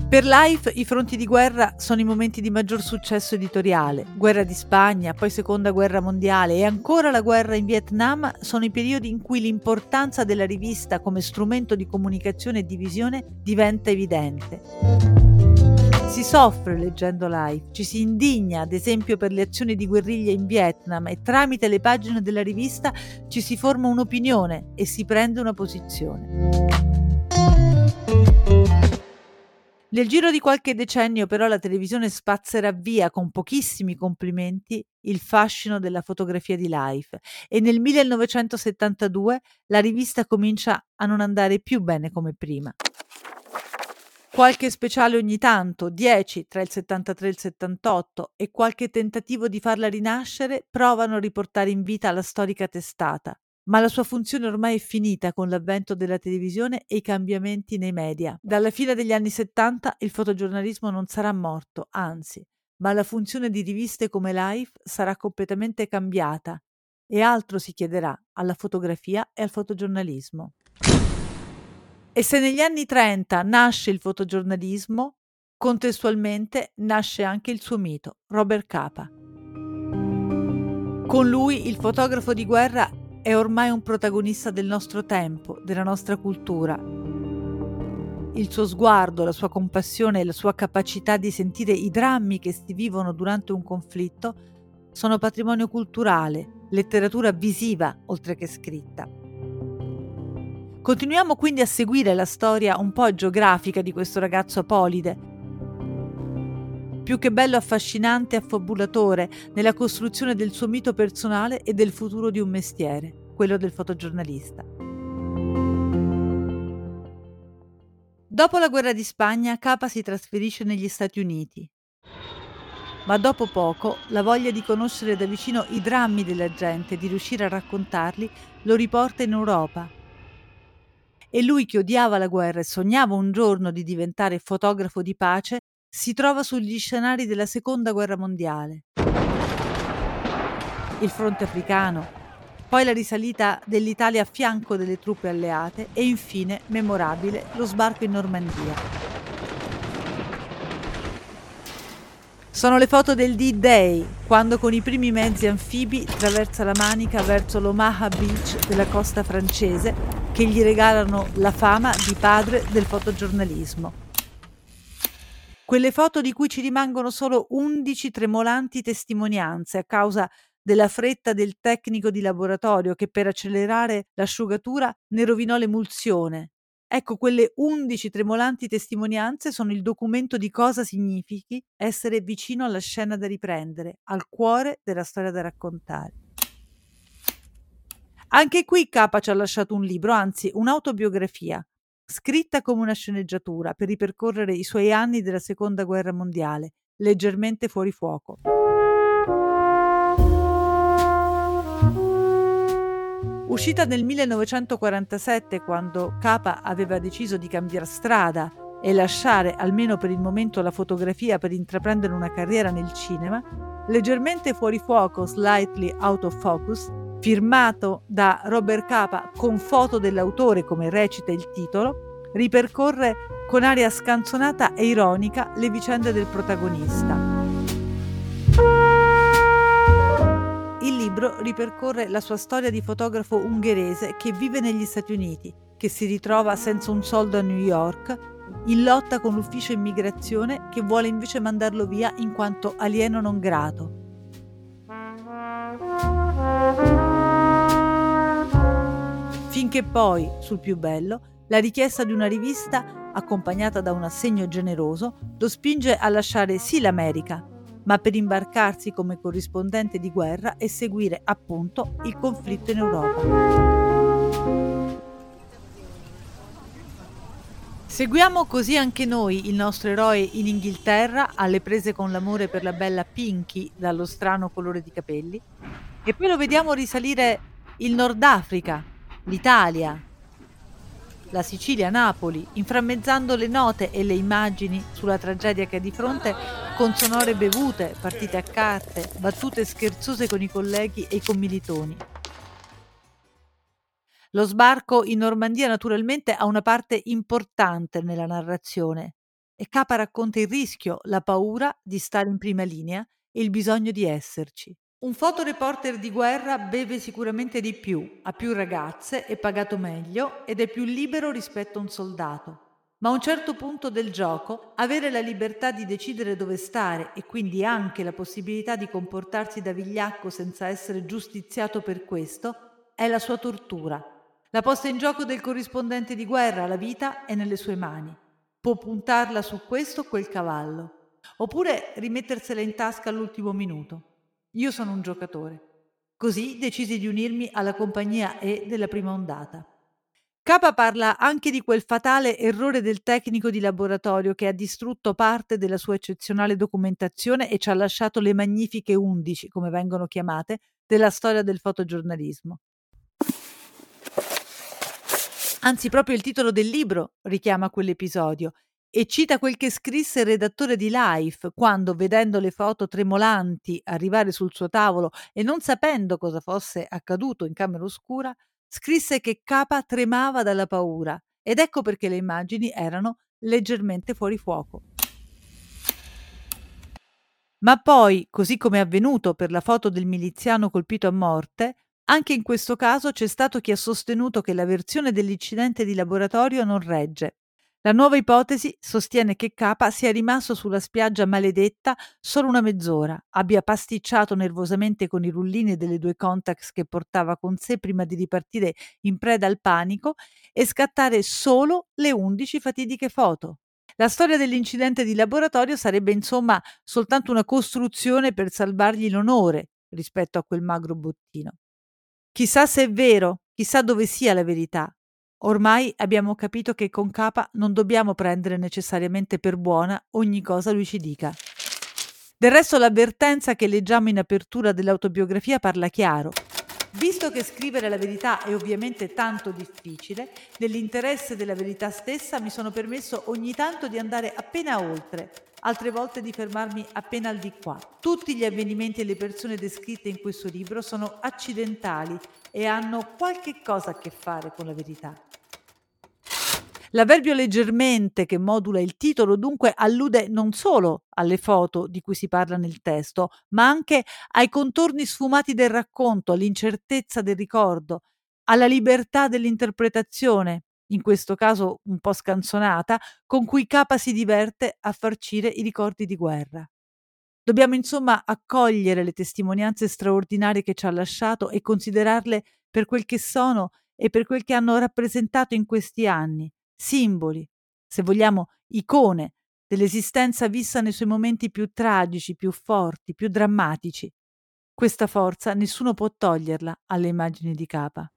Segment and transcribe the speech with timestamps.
[0.09, 4.07] Per Life i fronti di guerra sono i momenti di maggior successo editoriale.
[4.17, 8.71] Guerra di Spagna, poi Seconda Guerra Mondiale e ancora la guerra in Vietnam sono i
[8.71, 14.63] periodi in cui l'importanza della rivista come strumento di comunicazione e divisione diventa evidente.
[16.09, 20.47] Si soffre leggendo Life, ci si indigna ad esempio per le azioni di guerriglia in
[20.47, 22.95] Vietnam e tramite le pagine della rivista
[23.29, 26.79] ci si forma un'opinione e si prende una posizione.
[29.91, 35.79] Nel giro di qualche decennio però la televisione spazzerà via con pochissimi complimenti il fascino
[35.79, 42.11] della fotografia di Life e nel 1972 la rivista comincia a non andare più bene
[42.11, 42.71] come prima.
[44.31, 49.59] Qualche speciale ogni tanto, 10 tra il 73 e il 78, e qualche tentativo di
[49.59, 53.37] farla rinascere provano a riportare in vita la storica testata,
[53.69, 57.93] ma la sua funzione ormai è finita con l'avvento della televisione e i cambiamenti nei
[57.93, 58.39] media.
[58.43, 62.45] Dalla fine degli anni 70 il fotogiornalismo non sarà morto, anzi,
[62.83, 66.61] ma la funzione di riviste come Life sarà completamente cambiata
[67.07, 70.55] e altro si chiederà alla fotografia e al fotogiornalismo.
[72.13, 75.17] E se negli anni 30 nasce il fotogiornalismo,
[75.57, 79.11] contestualmente nasce anche il suo mito, Robert Capa.
[81.07, 82.91] Con lui il fotografo di guerra
[83.23, 86.79] è ormai un protagonista del nostro tempo, della nostra cultura.
[88.35, 92.53] Il suo sguardo, la sua compassione e la sua capacità di sentire i drammi che
[92.53, 94.35] si vivono durante un conflitto
[94.93, 99.09] sono patrimonio culturale, letteratura visiva oltre che scritta.
[100.81, 105.38] Continuiamo quindi a seguire la storia un po' geografica di questo ragazzo apolide,
[107.09, 112.29] più che bello affascinante e affabulatore nella costruzione del suo mito personale e del futuro
[112.29, 114.63] di un mestiere, quello del fotogiornalista.
[118.27, 121.67] Dopo la guerra di Spagna, Capa si trasferisce negli Stati Uniti.
[123.07, 127.07] Ma dopo poco la voglia di conoscere da vicino i drammi della gente e di
[127.07, 128.31] riuscire a raccontarli
[128.65, 129.89] lo riporta in Europa.
[131.31, 135.61] E lui che odiava la guerra e sognava un giorno di diventare fotografo di pace,
[135.91, 138.85] si trova sugli scenari della seconda guerra mondiale.
[141.01, 142.07] Il fronte africano,
[142.69, 148.11] poi la risalita dell'Italia a fianco delle truppe alleate e infine, memorabile, lo sbarco in
[148.11, 149.07] Normandia.
[152.51, 157.61] Sono le foto del D-Day, quando con i primi mezzi anfibi traversa la Manica verso
[157.61, 159.95] l'Omaha Beach della costa francese
[160.33, 164.08] che gli regalano la fama di padre del fotogiornalismo.
[165.69, 170.27] Quelle foto di cui ci rimangono solo 11 tremolanti testimonianze a causa
[170.63, 176.53] della fretta del tecnico di laboratorio che per accelerare l'asciugatura ne rovinò l'emulsione.
[176.87, 183.19] Ecco, quelle 11 tremolanti testimonianze sono il documento di cosa significhi essere vicino alla scena
[183.19, 186.15] da riprendere, al cuore della storia da raccontare.
[188.29, 191.63] Anche qui Capa ci ha lasciato un libro, anzi un'autobiografia,
[192.11, 197.93] scritta come una sceneggiatura per ripercorrere i suoi anni della seconda guerra mondiale, leggermente fuori
[197.93, 198.39] fuoco.
[203.49, 210.19] Uscita nel 1947, quando Capa aveva deciso di cambiare strada e lasciare almeno per il
[210.19, 213.43] momento la fotografia per intraprendere una carriera nel cinema,
[213.89, 220.91] leggermente fuori fuoco, slightly out of focus, firmato da Robert Capa con foto dell'autore come
[220.91, 223.15] recita il titolo, ripercorre
[223.49, 227.17] con aria scanzonata e ironica le vicende del protagonista.
[230.81, 235.89] Il libro ripercorre la sua storia di fotografo ungherese che vive negli Stati Uniti, che
[235.89, 238.17] si ritrova senza un soldo a New York,
[238.67, 244.07] in lotta con l'ufficio immigrazione che vuole invece mandarlo via in quanto alieno non grato.
[249.59, 255.15] Finché poi, sul più bello, la richiesta di una rivista, accompagnata da un assegno generoso,
[255.37, 257.45] lo spinge a lasciare sì l'America,
[257.83, 264.27] ma per imbarcarsi come corrispondente di guerra e seguire appunto il conflitto in Europa.
[267.87, 272.73] Seguiamo così anche noi il nostro eroe in Inghilterra alle prese con l'amore per la
[272.73, 275.43] bella Pinky dallo strano colore di capelli
[276.05, 277.41] E poi lo vediamo risalire
[277.79, 278.97] il Nord Africa,
[279.29, 280.03] l'Italia,
[281.31, 286.35] la Sicilia, Napoli, inframmezzando le note e le immagini sulla tragedia che ha di fronte
[286.77, 291.97] con sonore bevute, partite a carte, battute scherzose con i colleghi e i commilitoni.
[294.31, 299.17] Lo sbarco in Normandia naturalmente ha una parte importante nella narrazione
[299.55, 303.91] e Capa racconta il rischio, la paura di stare in prima linea e il bisogno
[303.91, 304.75] di esserci.
[305.01, 310.59] Un fotoreporter di guerra beve sicuramente di più, ha più ragazze, è pagato meglio ed
[310.59, 312.67] è più libero rispetto a un soldato.
[312.99, 317.25] Ma a un certo punto del gioco, avere la libertà di decidere dove stare e
[317.25, 322.57] quindi anche la possibilità di comportarsi da vigliacco senza essere giustiziato per questo,
[322.97, 324.05] è la sua tortura.
[324.51, 328.13] La posta in gioco del corrispondente di guerra, la vita, è nelle sue mani.
[328.59, 334.08] Può puntarla su questo o quel cavallo, oppure rimettersela in tasca all'ultimo minuto.
[334.53, 335.61] Io sono un giocatore.
[336.17, 339.65] Così decisi di unirmi alla compagnia E della prima ondata.
[340.43, 345.59] Capa parla anche di quel fatale errore del tecnico di laboratorio che ha distrutto parte
[345.59, 351.11] della sua eccezionale documentazione e ci ha lasciato le magnifiche undici, come vengono chiamate, della
[351.11, 352.61] storia del fotogiornalismo.
[355.61, 358.53] Anzi, proprio il titolo del libro richiama quell'episodio
[358.91, 364.33] e cita quel che scrisse il redattore di Life quando, vedendo le foto tremolanti arrivare
[364.33, 368.35] sul suo tavolo e non sapendo cosa fosse accaduto in camera oscura,
[368.67, 374.83] scrisse che Capa tremava dalla paura ed ecco perché le immagini erano leggermente fuori fuoco.
[377.61, 382.33] Ma poi, così come è avvenuto per la foto del miliziano colpito a morte, anche
[382.33, 386.79] in questo caso c'è stato chi ha sostenuto che la versione dell'incidente di laboratorio non
[386.79, 387.35] regge
[387.83, 393.63] la nuova ipotesi sostiene che Capa sia rimasto sulla spiaggia maledetta solo una mezz'ora, abbia
[393.63, 398.75] pasticciato nervosamente con i rullini delle due Contax che portava con sé prima di ripartire
[399.03, 400.15] in preda al panico
[400.53, 403.61] e scattare solo le undici fatidiche foto.
[403.95, 410.45] La storia dell'incidente di laboratorio sarebbe insomma soltanto una costruzione per salvargli l'onore rispetto a
[410.45, 411.53] quel magro bottino.
[412.33, 414.93] Chissà se è vero, chissà dove sia la verità,
[415.43, 420.85] Ormai abbiamo capito che con Capa non dobbiamo prendere necessariamente per buona ogni cosa lui
[420.85, 421.33] ci dica.
[422.37, 426.33] Del resto l'avvertenza che leggiamo in apertura dell'autobiografia parla chiaro.
[426.93, 432.71] Visto che scrivere la verità è ovviamente tanto difficile, nell'interesse della verità stessa mi sono
[432.71, 437.79] permesso ogni tanto di andare appena oltre, altre volte di fermarmi appena al di qua.
[438.01, 442.19] Tutti gli avvenimenti e le persone descritte in questo libro sono accidentali
[442.51, 445.13] e hanno qualche cosa a che fare con la verità.
[446.93, 452.29] L'avverbio leggermente che modula il titolo dunque allude non solo alle foto di cui si
[452.29, 458.03] parla nel testo, ma anche ai contorni sfumati del racconto, all'incertezza del ricordo,
[458.45, 464.93] alla libertà dell'interpretazione, in questo caso un po' scanzonata, con cui Capa si diverte a
[464.93, 466.67] farcire i ricordi di guerra.
[467.43, 473.19] Dobbiamo insomma accogliere le testimonianze straordinarie che ci ha lasciato e considerarle per quel che
[473.19, 477.47] sono e per quel che hanno rappresentato in questi anni, simboli,
[477.87, 479.33] se vogliamo icone
[479.67, 484.11] dell'esistenza vista nei suoi momenti più tragici, più forti, più drammatici.
[484.73, 488.11] Questa forza nessuno può toglierla alle immagini di Capa.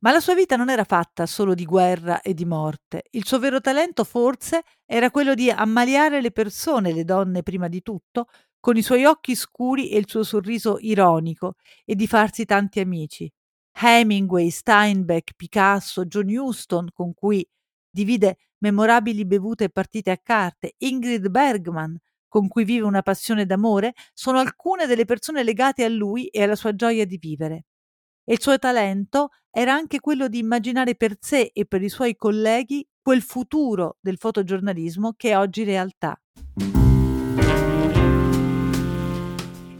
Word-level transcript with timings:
Ma 0.00 0.12
la 0.12 0.20
sua 0.20 0.34
vita 0.34 0.56
non 0.56 0.70
era 0.70 0.84
fatta 0.84 1.26
solo 1.26 1.54
di 1.54 1.64
guerra 1.64 2.20
e 2.20 2.34
di 2.34 2.44
morte. 2.44 3.04
Il 3.10 3.24
suo 3.26 3.38
vero 3.38 3.60
talento 3.60 4.04
forse 4.04 4.62
era 4.84 5.10
quello 5.10 5.34
di 5.34 5.50
ammaliare 5.50 6.20
le 6.20 6.30
persone, 6.30 6.92
le 6.92 7.04
donne 7.04 7.42
prima 7.42 7.68
di 7.68 7.80
tutto, 7.82 8.26
con 8.58 8.76
i 8.76 8.82
suoi 8.82 9.04
occhi 9.04 9.34
scuri 9.34 9.90
e 9.90 9.98
il 9.98 10.08
suo 10.08 10.22
sorriso 10.22 10.78
ironico, 10.80 11.54
e 11.84 11.94
di 11.94 12.06
farsi 12.06 12.44
tanti 12.44 12.80
amici. 12.80 13.30
Hemingway, 13.76 14.50
Steinbeck, 14.50 15.34
Picasso, 15.34 16.04
John 16.06 16.28
Huston, 16.28 16.88
con 16.92 17.12
cui 17.14 17.46
divide 17.90 18.38
memorabili 18.58 19.24
bevute 19.26 19.64
e 19.64 19.70
partite 19.70 20.10
a 20.10 20.18
carte, 20.18 20.74
Ingrid 20.78 21.28
Bergman, 21.28 21.96
con 22.28 22.48
cui 22.48 22.64
vive 22.64 22.84
una 22.84 23.02
passione 23.02 23.46
d'amore, 23.46 23.92
sono 24.12 24.38
alcune 24.38 24.86
delle 24.86 25.04
persone 25.04 25.44
legate 25.44 25.84
a 25.84 25.88
lui 25.88 26.26
e 26.28 26.42
alla 26.42 26.56
sua 26.56 26.74
gioia 26.74 27.04
di 27.04 27.18
vivere. 27.18 27.66
E 28.24 28.32
il 28.32 28.40
suo 28.40 28.58
talento 28.58 29.28
era 29.50 29.74
anche 29.74 30.00
quello 30.00 30.28
di 30.28 30.38
immaginare 30.38 30.96
per 30.96 31.16
sé 31.20 31.50
e 31.52 31.66
per 31.66 31.82
i 31.82 31.88
suoi 31.88 32.16
colleghi 32.16 32.86
quel 33.00 33.22
futuro 33.22 33.98
del 34.00 34.16
fotogiornalismo 34.16 35.12
che 35.16 35.30
è 35.30 35.38
oggi 35.38 35.62
realtà. 35.62 36.18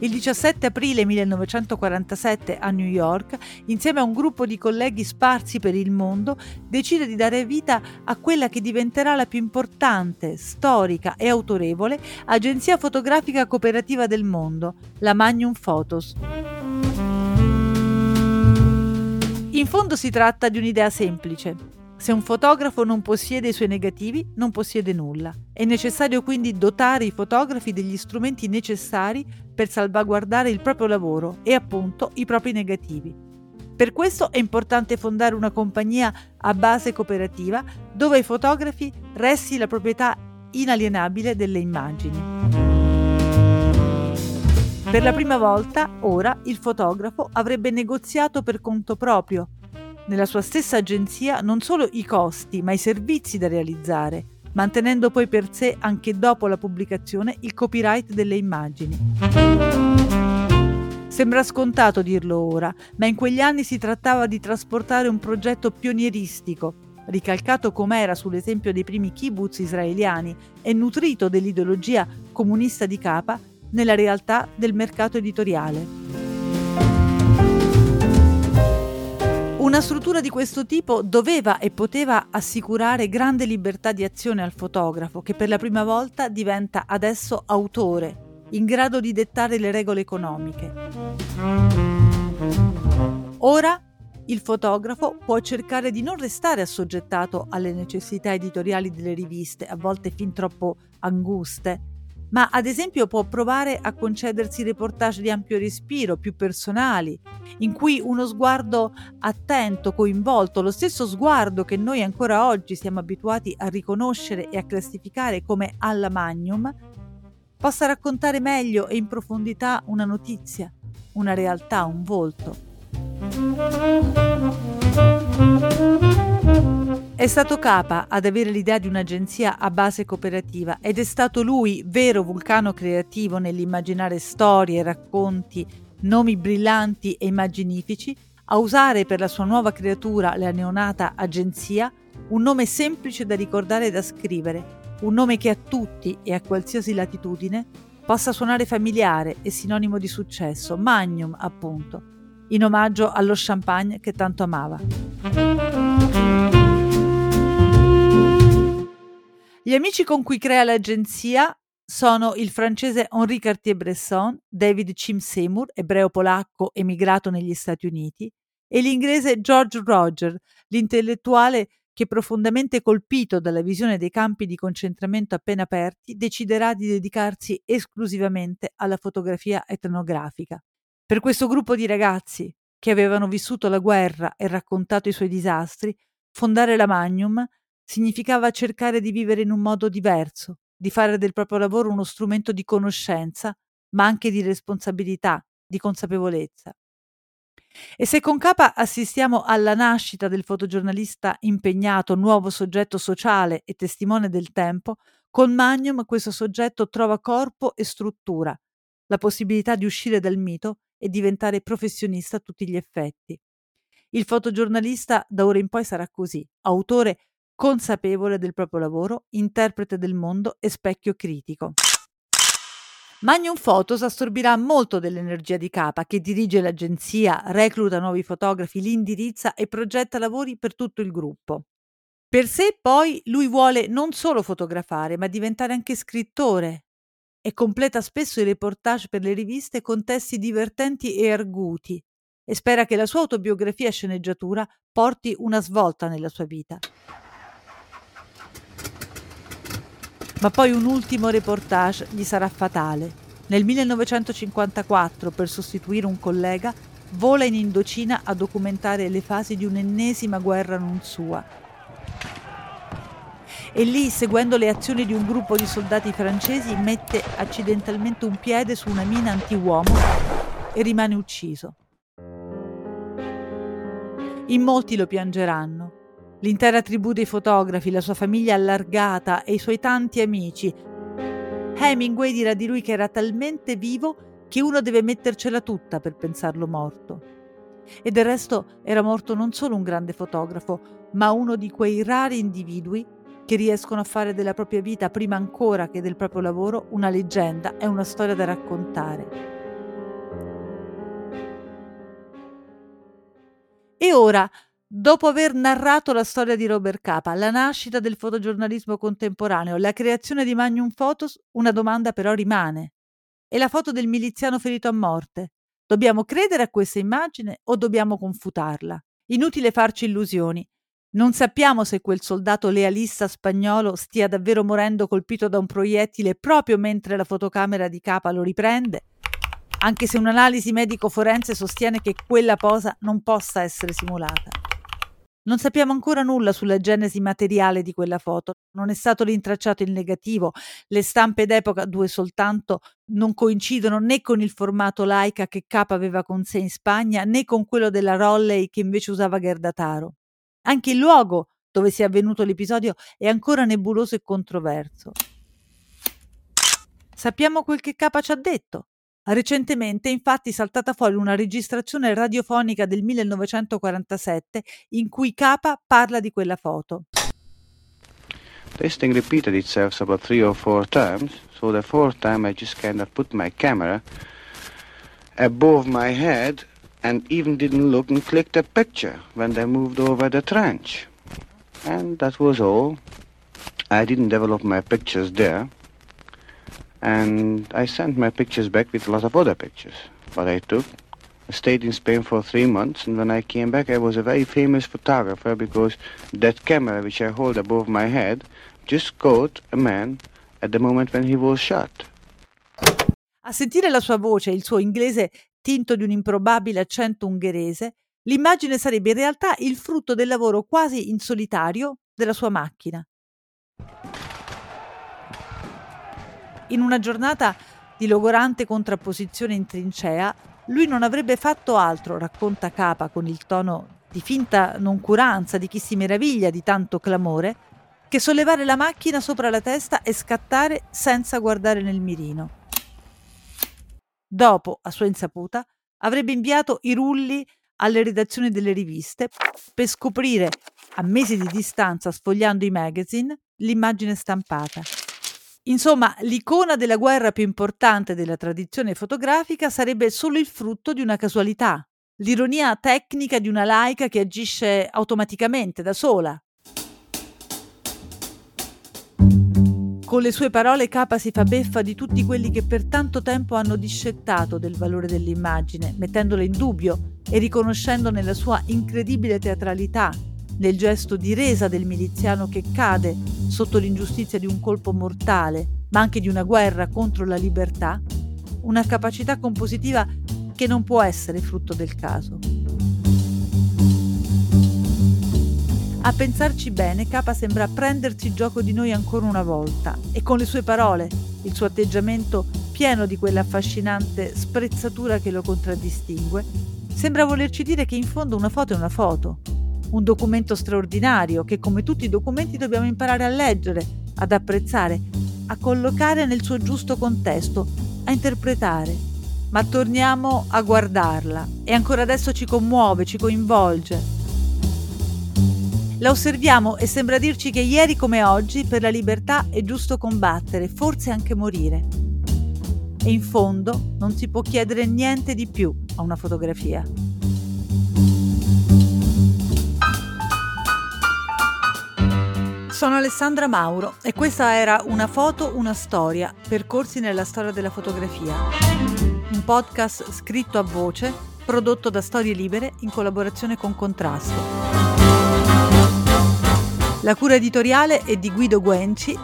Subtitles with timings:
[0.05, 5.73] Il 17 aprile 1947 a New York, insieme a un gruppo di colleghi sparsi per
[5.73, 6.37] il mondo,
[6.69, 12.77] decide di dare vita a quella che diventerà la più importante, storica e autorevole agenzia
[12.77, 16.13] fotografica cooperativa del mondo, la Magnum Photos.
[19.49, 24.27] In fondo si tratta di un'idea semplice se un fotografo non possiede i suoi negativi,
[24.35, 25.33] non possiede nulla.
[25.53, 31.53] È necessario quindi dotare i fotografi degli strumenti necessari per salvaguardare il proprio lavoro e
[31.53, 33.15] appunto i propri negativi.
[33.75, 39.67] Per questo è importante fondare una compagnia a base cooperativa dove ai fotografi resti la
[39.67, 40.15] proprietà
[40.51, 42.33] inalienabile delle immagini.
[44.89, 49.49] Per la prima volta, ora, il fotografo avrebbe negoziato per conto proprio,
[50.07, 55.27] nella sua stessa agenzia, non solo i costi, ma i servizi da realizzare, mantenendo poi
[55.27, 58.97] per sé, anche dopo la pubblicazione, il copyright delle immagini.
[61.07, 66.73] Sembra scontato dirlo ora, ma in quegli anni si trattava di trasportare un progetto pionieristico,
[67.07, 73.39] ricalcato com'era sull'esempio dei primi kibbutz israeliani e nutrito dell'ideologia comunista di Capa,
[73.71, 76.24] nella realtà del mercato editoriale.
[79.75, 85.21] Una struttura di questo tipo doveva e poteva assicurare grande libertà di azione al fotografo,
[85.21, 90.71] che per la prima volta diventa adesso autore, in grado di dettare le regole economiche.
[93.39, 93.81] Ora
[94.27, 100.09] il fotografo può cercare di non restare assoggettato alle necessità editoriali delle riviste, a volte
[100.09, 101.94] fin troppo anguste,
[102.35, 107.17] ma ad esempio può provare a concedersi reportage di ampio respiro, più personali,
[107.59, 113.55] in cui uno sguardo attento, coinvolto, lo stesso sguardo che noi ancora oggi siamo abituati
[113.57, 116.75] a riconoscere e a classificare come alla magnum,
[117.55, 120.69] possa raccontare meglio e in profondità una notizia,
[121.13, 122.63] una realtà, un volto.
[127.17, 131.81] È stato Capa ad avere l'idea di un'agenzia a base cooperativa ed è stato lui,
[131.87, 135.65] vero vulcano creativo nell'immaginare storie, racconti,
[136.01, 138.13] nomi brillanti e immaginifici,
[138.47, 141.89] a usare per la sua nuova creatura, la neonata agenzia,
[142.27, 146.41] un nome semplice da ricordare e da scrivere, un nome che a tutti e a
[146.41, 147.65] qualsiasi latitudine
[148.05, 152.03] possa suonare familiare e sinonimo di successo, Magnum appunto,
[152.49, 156.14] in omaggio allo champagne che tanto amava.
[159.67, 161.51] Gli amici con cui crea l'agenzia
[161.83, 168.31] sono il francese Henri Cartier-Bresson, David Chim Seymour, ebreo-polacco emigrato negli Stati Uniti,
[168.67, 170.37] e l'inglese George Roger,
[170.67, 177.59] l'intellettuale che profondamente colpito dalla visione dei campi di concentramento appena aperti, deciderà di dedicarsi
[177.65, 180.63] esclusivamente alla fotografia etnografica.
[181.03, 185.97] Per questo gruppo di ragazzi che avevano vissuto la guerra e raccontato i suoi disastri,
[186.29, 187.43] fondare la Magnum
[187.85, 192.51] significava cercare di vivere in un modo diverso, di fare del proprio lavoro uno strumento
[192.51, 193.55] di conoscenza,
[193.91, 196.75] ma anche di responsabilità, di consapevolezza.
[197.97, 204.29] E se con Capa assistiamo alla nascita del fotogiornalista impegnato, nuovo soggetto sociale e testimone
[204.29, 204.95] del tempo,
[205.29, 208.57] con Magnum questo soggetto trova corpo e struttura,
[209.07, 213.37] la possibilità di uscire dal mito e diventare professionista a tutti gli effetti.
[214.11, 217.17] Il fotogiornalista da ora in poi sarà così, autore
[217.55, 221.73] consapevole del proprio lavoro, interprete del mondo e specchio critico.
[223.21, 229.53] Magnum Photos assorbirà molto dell'energia di Capa, che dirige l'agenzia, recluta nuovi fotografi, li indirizza
[229.55, 231.63] e progetta lavori per tutto il gruppo.
[232.27, 236.85] Per sé poi lui vuole non solo fotografare, ma diventare anche scrittore
[237.41, 242.03] e completa spesso i reportage per le riviste con testi divertenti e arguti
[242.43, 246.77] e spera che la sua autobiografia sceneggiatura porti una svolta nella sua vita.
[250.45, 253.11] Ma poi un ultimo reportage gli sarà fatale.
[253.47, 256.71] Nel 1954, per sostituire un collega,
[257.13, 261.43] vola in Indocina a documentare le fasi di un'ennesima guerra non sua.
[263.73, 268.75] E lì, seguendo le azioni di un gruppo di soldati francesi, mette accidentalmente un piede
[268.75, 269.95] su una mina anti-uomo
[270.73, 271.73] e rimane ucciso.
[274.45, 275.94] In molti lo piangeranno,
[276.39, 280.73] l'intera tribù dei fotografi, la sua famiglia allargata e i suoi tanti amici.
[281.77, 284.15] Hemingway dirà di lui che era talmente vivo
[284.47, 287.33] che uno deve mettercela tutta per pensarlo morto.
[288.01, 292.39] E del resto era morto non solo un grande fotografo, ma uno di quei rari
[292.39, 293.05] individui
[293.45, 297.77] che riescono a fare della propria vita, prima ancora che del proprio lavoro, una leggenda
[297.77, 299.53] e una storia da raccontare.
[303.97, 304.49] E ora
[304.97, 310.45] Dopo aver narrato la storia di Robert Capa, la nascita del fotogiornalismo contemporaneo, la creazione
[310.45, 312.93] di Magnum Photos, una domanda però rimane.
[313.49, 315.51] E la foto del miliziano ferito a morte?
[315.85, 318.97] Dobbiamo credere a questa immagine o dobbiamo confutarla?
[319.31, 320.65] Inutile farci illusioni.
[321.15, 326.77] Non sappiamo se quel soldato lealista spagnolo stia davvero morendo colpito da un proiettile proprio
[326.77, 329.07] mentre la fotocamera di Capa lo riprende,
[329.79, 334.64] anche se un'analisi medico forense sostiene che quella posa non possa essere simulata.
[335.47, 339.91] Non sappiamo ancora nulla sulla genesi materiale di quella foto, non è stato rintracciato il
[339.91, 340.51] negativo,
[340.87, 342.79] le stampe d'epoca, due soltanto,
[343.11, 347.43] non coincidono né con il formato Leica che K aveva con sé in Spagna né
[347.43, 350.15] con quello della Rolley che invece usava Gerdataro.
[350.63, 355.11] Anche il luogo dove si è avvenuto l'episodio è ancora nebuloso e controverso.
[357.15, 358.87] Sappiamo quel che K ci ha detto.
[359.27, 366.31] Recentemente, infatti, è saltata fuori una registrazione radiofonica del 1947 in cui Capa parla di
[366.31, 367.05] quella foto.
[368.77, 372.79] This thing repeated itself about three or four times, so the fourth time I just
[372.79, 374.01] kind of put my camera
[375.37, 376.65] above my head
[377.01, 381.07] and even didn't look and clicked a picture when they moved over the trench.
[381.85, 382.97] And that was all.
[383.89, 385.69] I didn't develop my pictures there.
[387.05, 389.93] And I sent my pictures back with a lot of other pictures,
[390.33, 390.85] what I took.
[391.47, 394.23] I stayed in Spain for three months, and when I came back, I was a
[394.23, 395.97] very famous photographer because
[396.33, 398.43] that camera which I hold above my head
[398.87, 400.17] just caught a man
[400.63, 401.91] at the moment when he was shot.
[403.41, 405.29] A sentire la sua voce e il suo inglese
[405.61, 411.11] tinto di un improbabile accento ungherese, l'immagine sarebbe in realtà il frutto del lavoro quasi
[411.11, 413.05] in solitario della sua macchina.
[416.69, 417.55] In una giornata
[417.97, 420.33] di logorante contrapposizione in trincea,
[420.67, 425.77] lui non avrebbe fatto altro, racconta Capa con il tono di finta noncuranza di chi
[425.77, 427.55] si meraviglia di tanto clamore,
[428.07, 432.49] che sollevare la macchina sopra la testa e scattare senza guardare nel mirino.
[434.27, 435.63] Dopo, a sua insaputa,
[435.97, 437.45] avrebbe inviato i rulli
[437.77, 439.29] alle redazioni delle riviste
[439.73, 440.49] per scoprire,
[440.95, 444.81] a mesi di distanza sfogliando i magazine, l'immagine stampata.
[445.67, 451.15] Insomma, l'icona della guerra più importante della tradizione fotografica sarebbe solo il frutto di una
[451.15, 451.83] casualità,
[452.17, 456.39] l'ironia tecnica di una laica che agisce automaticamente, da sola.
[460.05, 463.55] Con le sue parole Capa si fa beffa di tutti quelli che per tanto tempo
[463.55, 470.11] hanno discettato del valore dell'immagine, mettendola in dubbio e riconoscendo nella sua incredibile teatralità
[470.57, 473.15] nel gesto di resa del miliziano che cade
[473.47, 478.01] sotto l'ingiustizia di un colpo mortale, ma anche di una guerra contro la libertà,
[478.61, 480.07] una capacità compositiva
[480.55, 482.39] che non può essere frutto del caso.
[486.01, 490.45] A pensarci bene, Capa sembra prendersi gioco di noi ancora una volta e con le
[490.45, 491.09] sue parole,
[491.41, 496.45] il suo atteggiamento pieno di quella affascinante sprezzatura che lo contraddistingue,
[496.93, 499.39] sembra volerci dire che in fondo una foto è una foto,
[499.95, 503.85] un documento straordinario che come tutti i documenti dobbiamo imparare a leggere,
[504.15, 504.99] ad apprezzare,
[505.47, 507.65] a collocare nel suo giusto contesto,
[508.03, 509.13] a interpretare.
[509.51, 514.13] Ma torniamo a guardarla e ancora adesso ci commuove, ci coinvolge.
[515.99, 520.67] La osserviamo e sembra dirci che ieri come oggi per la libertà è giusto combattere,
[520.67, 521.85] forse anche morire.
[523.01, 526.83] E in fondo non si può chiedere niente di più a una fotografia.
[532.75, 538.33] Sono Alessandra Mauro e questa era Una foto, una storia, percorsi nella storia della fotografia.
[539.31, 541.13] Un podcast scritto a voce,
[541.45, 544.33] prodotto da Storie Libere in collaborazione con Contrasto.
[547.03, 549.17] La cura editoriale è di Guido Guenci,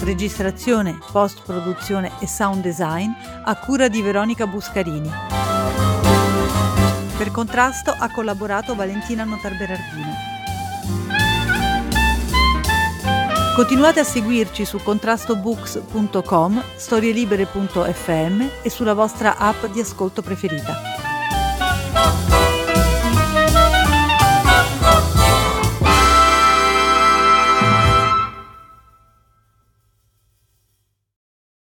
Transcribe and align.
registrazione, 0.00 0.98
post-produzione 1.10 2.12
e 2.20 2.26
sound 2.26 2.60
design 2.60 3.10
a 3.46 3.56
cura 3.56 3.88
di 3.88 4.02
Veronica 4.02 4.46
Buscarini. 4.46 5.10
Per 7.16 7.30
Contrasto 7.30 7.94
ha 7.98 8.10
collaborato 8.10 8.74
Valentina 8.74 9.24
Notarberardino. 9.24 10.39
Continuate 13.60 14.00
a 14.00 14.04
seguirci 14.04 14.64
su 14.64 14.78
contrastobooks.com, 14.82 16.64
storielibere.fm 16.76 18.48
e 18.62 18.70
sulla 18.70 18.94
vostra 18.94 19.36
app 19.36 19.66
di 19.66 19.80
ascolto 19.80 20.22
preferita. 20.22 20.80